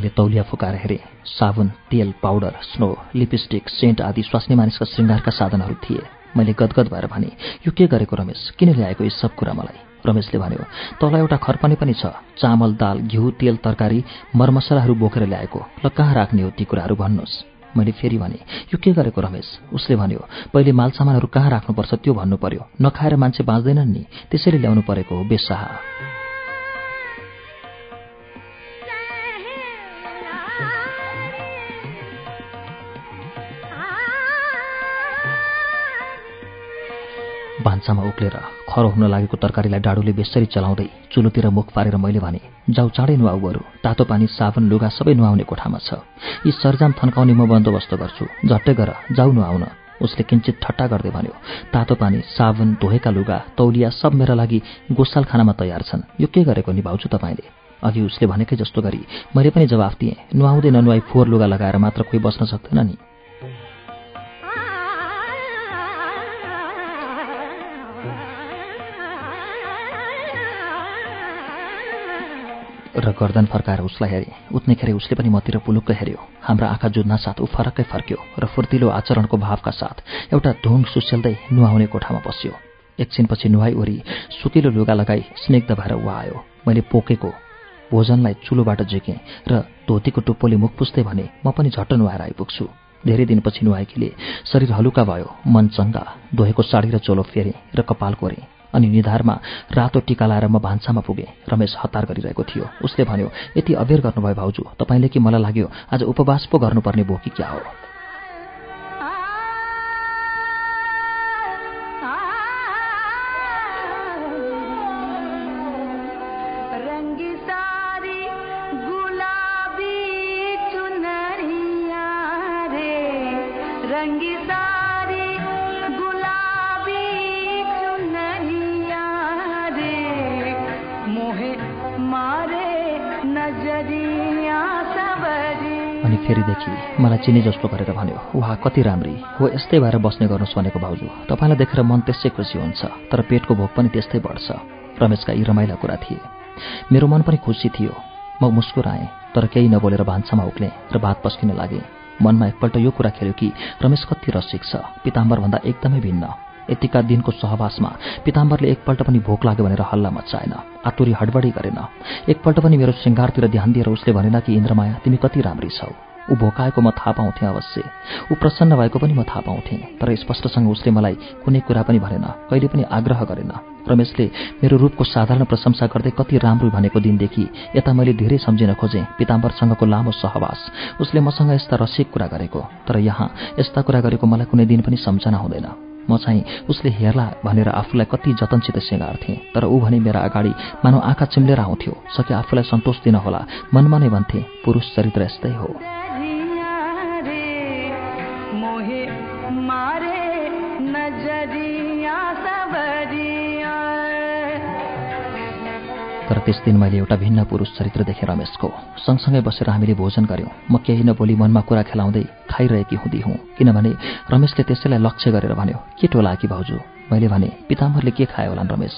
मैले 0.00 0.16
तौलिया 0.16 0.42
फुकाएर 0.48 0.74
हेरेँ। 0.80 0.98
साबुन 1.28 1.68
तेल 1.92 2.12
पाउडर 2.22 2.54
स्नो 2.64 2.88
लिपस्टिक 3.14 3.68
सेन्ट 3.68 4.00
आदि 4.00 4.22
स्वास्नी 4.22 4.56
मानिसका 4.56 4.84
श्रृङ्गारका 4.88 5.30
साधनहरू 5.30 5.74
थिए। 5.84 6.00
मैले 6.36 6.52
गदगद 6.56 6.88
भएर 6.88 7.06
भने 7.12 7.28
यो 7.68 7.70
के 7.76 7.84
गरेको 7.84 8.16
रमेश? 8.16 8.56
किन 8.56 8.72
ल्याएको 8.80 9.04
यी 9.04 9.10
सब 9.12 9.36
कुरा 9.36 9.52
मलाई? 9.52 9.76
रमेशले 10.00 10.40
भन्यो 10.40 10.64
तल 10.96 11.16
एउटा 11.20 11.36
खर्पनी 11.36 11.76
पनि 11.76 11.92
छ। 12.00 12.16
चामल 12.40 12.80
दाल 12.80 12.98
घिउ 13.12 13.30
तेल 13.36 13.56
तरकारी 13.60 14.04
मरमसलाहरू 14.36 14.94
बोकेर 14.96 15.28
ल्याएको। 15.28 15.60
ल 15.84 15.88
कहाँ 15.92 16.14
राख्ने 16.14 16.42
हो 16.42 16.50
ती 16.56 16.64
कुराहरू 16.64 16.96
भन्नुहोस्? 16.96 17.76
मैले 17.76 17.92
फेरि 17.92 18.16
भने 18.16 18.40
यो 18.72 18.80
के 18.80 18.96
गरेको 18.96 19.20
रमेश? 19.20 19.68
उसले 19.68 19.96
भन्यो 20.00 20.24
पहिले 20.48 20.72
मालसामानहरू 20.72 21.28
कहाँ 21.28 21.50
राख्नुपर्छ 21.50 21.94
त्यो 22.00 22.14
भन्नु 22.16 22.36
पर्यो। 22.40 22.62
नखाएर 22.80 23.16
मान्छे 23.20 23.44
बाँच्दैनन् 23.44 23.92
नि। 23.92 24.02
त्यसैले 24.32 24.58
ल्याउनु 24.64 24.82
परेको 24.88 25.12
हो 25.12 25.24
बेसाहा। 25.28 26.19
भान्सामा 37.60 38.02
उक्लेर 38.08 38.36
खरो 38.68 38.88
हुन 38.88 39.04
लागेको 39.10 39.36
तरकारीलाई 39.36 39.80
डाडुले 39.80 40.12
बेसरी 40.12 40.46
चलाउँदै 40.54 40.88
चुलोतिर 41.12 41.48
मुख 41.50 41.72
पारेर 41.74 41.96
मैले 41.96 42.20
भने 42.20 42.40
जाउ 42.70 42.88
चाँडै 42.96 43.16
नुहाउ 43.16 43.38
बरु। 43.40 43.60
तातो 43.84 44.04
पानी 44.04 44.26
साबुन 44.28 44.64
लुगा 44.70 44.88
सबै 44.88 45.14
नुहाउने 45.14 45.44
कोठामा 45.44 45.78
छ। 45.78 46.00
यी 46.46 46.50
सरजाम 46.52 46.92
थन्काउने 46.98 47.32
म 47.32 47.46
बन्दोबस्त 47.46 47.92
गर्छु। 48.00 48.24
झट्टै 48.48 48.74
गर 48.74 48.90
जाउ 49.12 49.30
नुहाउन। 49.32 49.64
उसले 50.00 50.22
किन्चित 50.24 50.56
ठट्टा 50.62 50.86
गर्दै 50.92 51.10
भन्यो 51.12 51.34
तातो 51.72 51.94
पानी 52.00 52.18
साबुन 52.32 52.68
धोएका 52.80 53.10
लुगा 53.10 53.38
तौलिया 53.58 53.88
सब 54.00 54.12
मेरा 54.16 54.34
लागि 54.40 54.58
गोसाल 54.96 55.24
खानामा 55.28 55.52
तयार 55.60 55.82
छन्। 55.84 56.06
यो 56.20 56.26
के 56.32 56.40
गरेको 56.48 56.72
नि 56.72 56.80
भाउजू 56.80 57.08
तपाईँले? 57.12 57.44
अघि 57.84 58.00
उसले 58.00 58.26
भनेकै 58.28 58.56
जस्तो 58.56 58.80
गरी 58.80 59.00
मैले 59.36 59.50
पनि 59.50 59.66
जवाफ 59.66 59.94
दिएँ 60.00 60.16
नुहाउँदै 60.36 60.70
ननुहाई 60.70 61.00
फोहोर 61.08 61.28
लुगा 61.28 61.46
लगाएर 61.46 61.76
मात्र 61.76 62.02
कोही 62.08 62.18
बस्न 62.24 62.44
सक्दैन 62.44 62.80
नि। 62.86 62.96
र 73.00 73.10
गर्दन 73.20 73.46
फर्काएर 73.52 73.80
उसलाई 73.80 74.10
हेरेँ। 74.10 74.32
उत्नेखेरि 74.54 74.92
उसले 74.92 75.14
पनि 75.16 75.28
मतिर 75.28 75.58
पुलुक्क 75.66 75.90
हेऱ्यो। 75.90 76.20
हाम्रा 76.42 76.66
आँखा 76.68 76.88
जुझ्न 76.94 77.16
साथ 77.16 77.40
ऊ 77.40 77.46
फरक्कै 77.46 77.82
फर्क्यो 77.88 78.18
र 78.38 78.46
फुर्तिलो 78.52 78.88
आचरणको 78.88 79.36
भावका 79.36 79.70
साथ 79.70 79.96
एउटा 80.32 80.50
ढुङ 80.64 80.82
सुसेल्दै 80.92 81.34
नुहाउने 81.52 81.86
कोठामा 81.86 82.20
बस्यो। 82.20 82.52
एकछिनपछि 82.98 83.48
नुहाई 83.48 83.72
ओरी 83.74 83.96
सुकिलो 84.38 84.70
लुगा 84.70 84.94
लगाई 84.94 85.22
स्नेग्ध 85.42 85.72
भएर 85.72 85.92
ऊ 85.96 86.08
आयो। 86.08 86.36
मैले 86.66 86.80
पोकेको 86.92 87.30
भोजनलाई 87.90 88.34
चुलोबाट 88.44 88.82
झिकेँ 88.84 89.18
र 89.48 89.64
धोतीको 89.88 90.20
टुप्पोले 90.20 90.56
मुख 90.56 90.72
पुस्दै 90.78 91.02
भने 91.02 91.24
म 91.46 91.50
पनि 91.56 91.70
झट्ट 91.70 91.92
नुहाएर 91.96 92.22
आइपुग्छु। 92.22 92.64
धेरै 93.00 93.24
दिनपछि 93.24 93.64
नुहाएकीले 93.64 94.08
शरीर 94.52 94.72
हलुका 94.72 95.02
भयो 95.04 95.28
मन 95.48 95.68
चङ्गा 95.72 96.04
धोएको 96.36 96.62
साडी 96.62 96.90
र 96.90 96.98
चोलो 97.00 97.22
फेरेँ 97.32 97.56
र 97.74 97.82
कपाल 97.82 98.14
कोरेँ। 98.20 98.59
अनि 98.74 98.88
निधारमा 98.88 99.34
रातो 99.72 100.00
टिका 100.00 100.26
लाएर 100.26 100.46
म 100.46 100.58
भान्सामा 100.58 101.00
पुगेँ। 101.00 101.28
रमेश 101.48 101.76
हतार 101.84 102.04
गरिरहेको 102.06 102.42
थियो। 102.44 102.64
उसले 102.84 103.04
भन्यो 103.04 103.30
यति 103.56 103.72
अबेर 103.74 104.00
गर्नुभयो 104.00 104.34
भाउजू 104.34 104.62
तपाईँले 104.78 105.08
कि 105.08 105.18
मलाई 105.18 105.42
लाग्यो 105.42 105.70
आज 105.92 106.02
उपवास 106.02 106.48
पो 106.52 106.58
गर्नुपर्ने 106.58 107.04
बोकी 107.04 107.30
क्या 107.30 107.48
हो? 107.48 107.60
फेरिदेखि 136.30 137.02
मलाई 137.02 137.18
चिने 137.26 137.40
जस्तो 137.42 137.66
गरेर 137.68 137.90
भन्यो 137.90 138.38
वाह 138.38 138.54
कति 138.62 138.82
राम्री। 138.86 139.14
हो 139.34 139.48
यस्तै 139.50 139.78
भएर 139.82 139.96
बस्ने 139.98 140.26
गर्नुहोस् 140.30 140.54
भनेको 140.54 140.78
भाउजू। 140.78 141.06
तपाईँलाई 141.26 141.58
देखेर 141.58 141.82
मन 141.82 142.00
त्यसै 142.06 142.28
खुसी 142.38 142.58
हुन्छ 142.62 143.10
तर 143.10 143.20
पेटको 143.26 143.54
भोक 143.58 143.70
पनि 143.74 143.88
त्यस्तै 143.90 144.22
बढ्छ। 144.22 144.48
रमेशका 145.02 145.32
यी 145.34 145.42
रमाइला 145.42 145.74
कुरा 145.82 145.96
थिए। 146.06 146.22
मेरो 146.92 147.06
मन 147.10 147.22
पनि 147.26 147.36
खुसी 147.42 147.68
थियो। 147.74 147.94
म 148.42 148.54
मुस्कुराएँ 148.54 149.34
तर 149.34 149.46
केही 149.50 149.68
नबोलेर 149.68 150.02
भान्सामा 150.06 150.44
उक्लेँ 150.46 150.70
र 150.94 150.98
भात 151.02 151.18
पस्किन 151.24 151.50
लागेँ। 151.58 151.82
मनमा 152.22 152.46
एकपल्ट 152.46 152.76
यो 152.78 152.90
कुरा 152.94 153.10
खेल्यो 153.10 153.34
कि 153.34 153.48
रमेश 153.82 154.04
कति 154.06 154.30
रसिक 154.30 154.62
छ। 154.64 154.76
पिताम्बरभन्दा 155.02 155.58
एकदमै 155.66 156.00
भिन्न। 156.00 156.24
यतिका 156.70 157.00
दिनको 157.02 157.32
सहवासमा 157.32 157.90
पिताम्बरले 158.24 158.68
एकपल्ट 158.70 159.02
पनि 159.02 159.18
भोक 159.26 159.44
लाग्यो 159.44 159.64
भनेर 159.66 159.82
हल्ला 159.82 160.10
मचाएन 160.10 160.52
आतुरी 160.86 161.12
हडबडी 161.20 161.50
गरेन। 161.50 161.78
एकपल्ट 162.30 162.58
पनि 162.60 162.76
मेरो 162.76 162.92
श्रृङ्गारतिर 163.02 163.48
ध्यान 163.50 163.72
दिएर 163.72 163.88
उसले 163.88 164.12
भनेन 164.12 164.38
कि 164.40 164.54
इन्द्रमाया 164.54 165.00
तिमी 165.02 165.16
कति 165.16 165.40
राम्री 165.40 165.68
छौ। 165.68 166.09
ऊ 166.30 166.34
भोकाएको 166.36 166.80
म 166.80 166.90
थाहा 166.90 167.12
पाउँथेँ 167.12 167.48
अवश्य। 167.48 167.82
ऊ 168.30 168.34
प्रसन्न 168.34 168.76
भएको 168.76 168.98
पनि 168.98 169.12
म 169.12 169.22
थाहा 169.22 169.40
पाउँथेँ 169.40 169.98
तर 169.98 170.14
स्पष्टसँग 170.16 170.70
उसले 170.70 170.90
मलाई 170.90 171.14
कुनै 171.44 171.60
कुरा 171.66 171.82
पनि 171.82 171.98
भनेन 171.98 172.26
कहिले 172.50 172.68
पनि 172.68 172.82
आग्रह 172.88 173.24
गरेन। 173.30 173.52
रमेशले 173.88 174.26
मेरो 174.62 174.76
रूपको 174.76 175.04
साधारण 175.04 175.44
प्रशंसा 175.44 175.86
गर्दै 175.86 176.10
कति 176.12 176.38
राम्रो 176.38 176.70
भनेको 176.70 177.00
दिनदेखि 177.00 177.44
यता 177.76 177.92
मैले 177.92 178.12
धेरै 178.14 178.38
सम्झिन 178.38 178.74
खोजेँ 178.76 179.04
पिताम्बरसँगको 179.18 179.86
लामो 179.86 180.12
सहवास। 180.12 180.60
उसले 181.00 181.20
मसँग 181.20 181.50
यस्ता 181.52 181.76
रसिक 181.76 182.10
कुरा 182.12 182.26
गरेको 182.26 182.60
तर 182.86 182.98
यहाँ 183.00 183.28
यस्ता 183.58 183.80
कुरा 183.82 184.00
गरेको 184.00 184.26
मलाई 184.26 184.46
कुनै 184.46 184.66
दिन 184.66 184.80
पनि 184.82 184.96
सम्झना 184.96 185.38
हुँदैन। 185.38 185.68
म 186.10 186.16
चाहिँ 186.16 186.66
उसले 186.68 186.90
हेर्ला 186.90 187.26
भनेर 187.44 187.68
आफूलाई 187.70 188.06
कति 188.10 188.32
जतनसित 188.40 188.78
सिँगार्थेँ 188.82 189.36
तर 189.54 189.64
ऊ 189.64 189.78
भने 189.80 189.98
मेरा 190.00 190.20
अगाडि 190.20 190.52
मानव 190.84 191.00
आँखा 191.00 191.24
चिम्लेर 191.24 191.60
आउँथ्यो 191.60 191.92
सके 192.16 192.34
आफूलाई 192.34 192.64
सन्तोष 192.66 193.02
दिन 193.04 193.14
होला 193.24 193.40
मनमा 193.74 193.98
नै 193.98 194.08
भन्थे 194.08 194.40
पुरुष 194.64 194.94
चरित्र 194.96 195.22
यस्तै 195.22 195.54
हो। 195.54 195.68
तर 206.30 206.38
त्यस 206.46 206.62
दिन 206.64 206.76
मैले 206.78 206.96
एउटा 206.96 207.16
भिन्न 207.16 207.42
पुरुष 207.50 207.68
चरित्र 207.74 208.04
देखेँ 208.06 208.28
रमेशको। 208.30 208.68
सँगसँगै 209.02 209.40
बसेर 209.42 209.66
हामीले 209.66 209.94
भोजन 209.98 210.24
गऱ्यौँ 210.30 210.50
म 210.70 210.78
केही 210.78 211.02
नबोली 211.02 211.34
मनमा 211.34 211.60
कुरा 211.66 211.82
खेलाउँदै 211.90 212.22
खाइरहेकी 212.46 212.96
हुँदी 213.02 213.20
हुँ। 213.26 213.36
किनभने 213.58 213.90
रमेशले 214.30 214.62
त्यसैलाई 214.62 215.02
लक्ष्य 215.02 215.30
गरेर 215.34 215.54
भन्यो 215.58 215.78
के 215.98 216.06
टोला 216.06 216.34
कि 216.38 216.46
भाउजू? 216.46 216.78
मैले 217.10 217.26
भने 217.26 217.48
पिताम्बरले 217.66 218.10
के 218.14 218.24
खायो 218.30 218.50
होला 218.54 218.62
रमेश? 218.62 218.94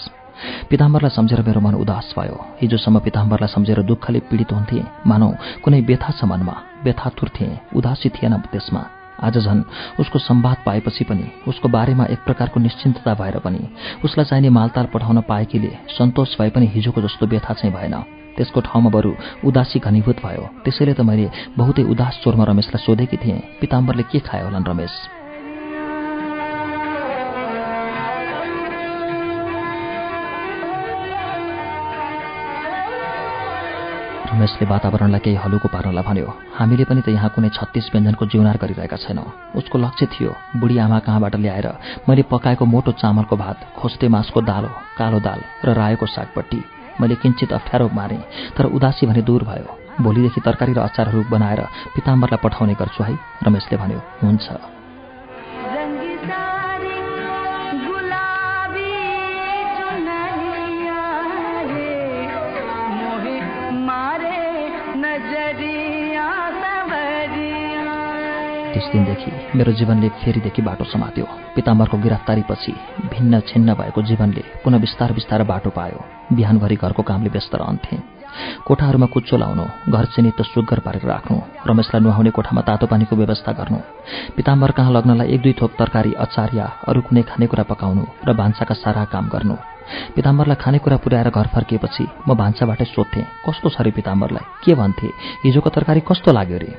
पिताम्बरलाई 0.68 1.10
सम्झेर 1.16 1.40
मेरो 1.40 1.60
मन 1.64 1.74
उदास 1.80 2.12
भयो। 2.12 2.36
हिजोसम्म 2.60 2.98
पिताम्बरलाई 3.00 3.48
सम्झेर 3.48 3.80
दुःखले 3.88 4.20
पीडित 4.28 4.52
हुन्थे। 4.52 4.80
मानौ 5.08 5.30
कुनै 5.64 5.80
व्यथा 5.88 6.12
छ 6.12 6.28
मनमा। 6.28 6.84
व्यथातुर 6.84 7.28
थिएँ 7.32 7.58
उदासी 7.72 8.08
थिएन 8.12 8.44
त्यसमा। 8.52 9.01
आज 9.22 9.38
झन् 9.38 9.62
उसको 10.00 10.18
सम्वाद 10.18 10.56
पाएपछि 10.66 11.04
पनि 11.04 11.26
उसको 11.48 11.68
बारेमा 11.68 12.04
एक 12.04 12.24
प्रकारको 12.24 12.60
निश्चिन्तता 12.60 13.14
भएर 13.14 13.38
पनि 13.38 13.68
उसलाई 14.04 14.24
चाहिने 14.24 14.50
मालताल 14.50 14.86
पठाउन 14.94 15.20
पाएकीले 15.20 15.72
सन्तोष 15.98 16.38
भए 16.40 16.50
पनि 16.50 16.66
हिजोको 16.66 17.00
जस्तो 17.02 17.26
व्यथा 17.26 17.54
चाहिँ 17.54 17.74
भएन। 17.74 17.94
त्यसको 18.36 18.60
ठाउँमा 18.60 18.90
बरु 18.90 19.12
उदासी 19.44 19.78
घनीभूत 19.78 20.18
भयो। 20.26 20.48
त्यसैले 20.64 20.94
त 20.94 21.00
मैले 21.00 21.30
बहुतै 21.58 21.82
उदास 21.82 22.20
चोरमा 22.24 22.44
रमेशलाई 22.44 22.84
सोधेकी 22.84 23.16
थिएँ 23.16 23.40
पिताम्बरले 23.60 24.02
के 24.02 24.18
खायो 24.18 24.44
होलान् 24.44 24.68
रमेश? 24.68 25.21
रमेशले 34.32 34.64
वातावरणलाई 34.64 35.20
केही 35.24 35.36
हलुको 35.44 35.68
पार्नलाई 35.68 36.04
भन्यो 36.08 36.28
हामीले 36.56 36.84
पनि 36.88 37.00
त 37.04 37.08
यहाँ 37.12 37.30
कुनै 37.36 37.48
छत्तिस 37.52 37.86
व्यञ्जनको 37.92 38.24
जिउनार 38.32 38.56
गरिरहेका 38.62 38.96
छैनौँ। 38.96 39.28
उसको 39.60 39.76
लक्ष्य 39.78 40.06
थियो 40.08 40.30
बुढी 40.56 40.76
आमा 40.84 40.98
कहाँबाट 41.04 41.34
ल्याएर 41.36 41.68
मैले 42.08 42.22
पकाएको 42.32 42.64
मोटो 42.64 42.92
चामलको 42.96 43.36
भात 43.36 43.58
खोस्टे 43.76 44.08
मासको 44.08 44.40
दाल 44.40 44.64
कालो 44.98 45.20
दाल 45.20 45.40
र 45.64 45.68
रायोको 45.76 46.06
सागपट्टि। 46.06 46.60
मैले 47.00 47.14
किन्चित 47.20 47.52
अप्ठ्यारो 47.52 47.90
मारेँ 47.92 48.22
तर 48.56 48.64
उदासी 48.72 49.06
भने 49.06 49.22
दूर 49.28 49.42
भयो। 49.44 49.68
भोलिदेखि 50.00 50.40
तरकारी 50.40 50.72
र 50.72 50.80
अचारहरू 50.88 51.28
बनाएर 51.28 51.60
पिताम्बरलाई 51.94 52.40
पठाउने 52.44 52.74
गर्छु 52.80 53.04
है 53.04 53.14
रमेशले 53.44 53.76
भन्यो। 53.76 54.00
हुन्छ। 54.24 54.81
त्यस 68.82 68.92
दिनदेखि 68.92 69.30
मेरो 69.54 69.72
जीवनले 69.78 70.08
फेरिदेखि 70.20 70.62
बाटो 70.62 70.84
समात्यो। 70.84 71.26
पिताम्बरको 71.54 71.96
गिरफ्तारीपछि 72.02 72.72
भिन्न 73.12 73.40
छिन्न 73.48 73.74
भएको 73.78 74.02
जीवनले 74.02 74.42
पुनः 74.64 74.78
बिस्तार 74.82 75.12
बिस्तार 75.12 75.42
बाटो 75.46 75.70
पायो। 75.70 75.98
बिहानभरि 76.34 76.76
घरको 76.82 77.02
कामले 77.02 77.30
व्यस्त 77.30 77.54
रहन्थे। 77.54 77.96
कोठाहरूमा 78.66 79.06
कुच्चो 79.06 79.36
लाउनु 79.38 79.64
घर 79.86 80.04
चिनित 80.14 80.42
सुग्घर 80.50 80.78
पारेर 80.82 81.04
राख्नु 81.06 81.36
रमेशलाई 81.62 82.02
नुहाउने 82.02 82.30
कोठामा 82.34 82.62
तातो 82.66 82.86
पानीको 82.90 83.16
व्यवस्था 83.16 83.52
गर्नु 83.54 83.78
पिताम्बर 84.36 84.70
कहाँ 84.74 84.92
लग्नलाई 84.92 85.28
एक 85.28 85.40
दुई 85.42 85.54
थोक 85.60 85.72
तरकारी 85.78 86.12
अचार 86.18 86.50
या 86.54 86.66
अरू 86.88 87.00
कुनै 87.06 87.22
खानेकुरा 87.30 87.64
पकाउनु 87.70 88.02
र 88.26 88.34
भान्साका 88.34 88.74
सारा 88.74 89.04
काम 89.14 89.28
गर्नु। 89.28 89.56
पिताम्बरलाई 90.16 90.58
खानेकुरा 90.64 90.96
पुर्याएर 91.04 91.30
घर 91.30 91.46
फर्किएपछि 91.54 92.04
म 92.28 92.34
भान्साबाटै 92.34 92.86
सोध्थेँ 92.90 93.26
कस्तो 93.46 93.68
छ 93.68 93.76
अरे 93.78 93.90
पिताम्बरलाई? 93.94 94.44
के 94.64 94.74
भन्थे? 94.74 95.08
हिजोको 95.44 95.70
तरकारी 95.70 96.00
कस्तो 96.00 96.32
लाग्यो 96.32 96.58
रे? 96.58 96.72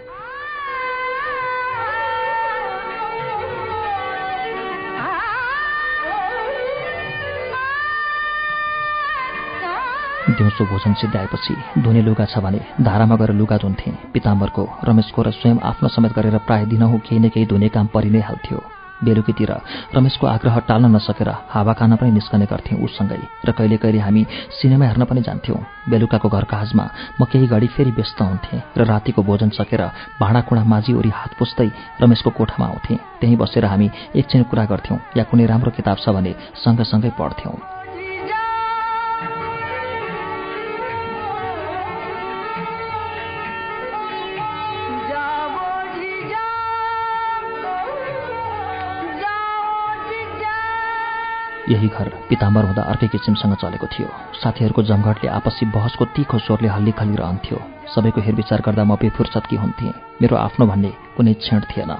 दिउँसो 10.33 10.65
भोजन 10.65 10.93
सिद्धाएपछि 10.99 11.55
धुने 11.81 12.01
लुगा 12.01 12.25
छ 12.25 12.37
भने 12.39 12.59
धारामा 12.81 13.15
गएर 13.15 13.31
लुगा 13.33 13.57
धुन्थे। 13.57 13.91
पिताम्बरको 14.13 14.63
रमेशको 14.85 15.21
र 15.21 15.31
स्वयं 15.31 15.57
आफ्नो 15.63 15.89
समेत 15.89 16.13
गरेर 16.13 16.37
प्राय 16.47 16.65
दिनहुँ 16.65 16.99
केही 16.99 17.19
न 17.19 17.29
केही 17.29 17.45
धुने 17.45 17.69
काम 17.69 17.87
परि 17.93 18.09
नै 18.09 18.21
हाल्थ्यो। 18.21 18.61
बेलुकीतिर 19.03 19.51
रमेशको 19.95 20.27
आग्रह 20.27 20.57
टाल्न 20.67 20.95
नसकेर 20.95 21.29
हावा 21.49 21.73
खान 21.73 21.95
पनि 21.99 22.11
निस्कने 22.11 22.45
गर्थ्यौँ 22.45 22.79
उसँगै 22.79 23.19
र 23.45 23.51
कहिले 23.51 23.77
कहिले 23.77 23.99
हामी 23.99 24.25
सिनेमा 24.55 24.85
हेर्न 24.85 25.03
पनि 25.05 25.21
जान्थ्यौँ। 25.27 25.59
बेलुकाको 25.91 26.29
घर 26.29 26.43
काजमा 26.47 26.85
म 27.19 27.25
केही 27.27 27.47
घडी 27.47 27.67
फेरि 27.75 27.91
व्यस्त 27.91 28.21
हुन्थेँ 28.21 28.61
र 28.77 28.85
रातिको 28.87 29.23
भोजन 29.23 29.49
सकेर 29.59 29.81
भाँडाकुँडा 30.21 30.63
माझी 30.63 30.93
ओरी 30.93 31.09
हात 31.09 31.35
पुस्दै 31.35 31.69
रमेशको 31.99 32.29
कोठामा 32.31 32.65
आउँथेँ। 32.65 32.97
त्यहीँ 33.19 33.37
बसेर 33.37 33.65
हामी 33.65 33.89
एकछिन 34.15 34.43
कुरा 34.47 34.65
गर्थ्यौँ 34.71 34.99
या 35.17 35.23
कुनै 35.27 35.45
राम्रो 35.51 35.71
किताब 35.75 35.97
छ 35.99 36.15
भने 36.15 36.33
सँगसँगै 36.63 37.11
पढ्थ्यौँ। 37.19 37.72
यही 51.69 51.87
घर 51.87 52.07
पिताम्बर 52.29 52.63
हुँदा 52.65 52.81
अर्कै 52.91 53.07
किसिमसँग 53.07 53.55
चलेको 53.55 53.87
थियो। 53.87 54.07
साथीहरूको 54.41 54.81
जमघटले 54.83 55.27
आपसी 55.29 55.65
बहसको 55.71 56.05
तिखो 56.15 56.37
स्वरले 56.39 56.67
हल्ली 56.67 56.91
खलिरहन्थ्यो 56.91 57.57
सबैको 57.95 58.21
हेरविचार 58.21 58.61
गर्दा 58.65 58.83
म 58.83 58.95
बेफुर्सदकी 58.99 59.55
हुन्थेँ। 59.55 59.93
मेरो 60.21 60.35
आफ्नो 60.37 60.65
भन्ने 60.67 60.91
कुनै 61.15 61.33
क्षण 61.33 61.61
थिएन। 61.71 61.91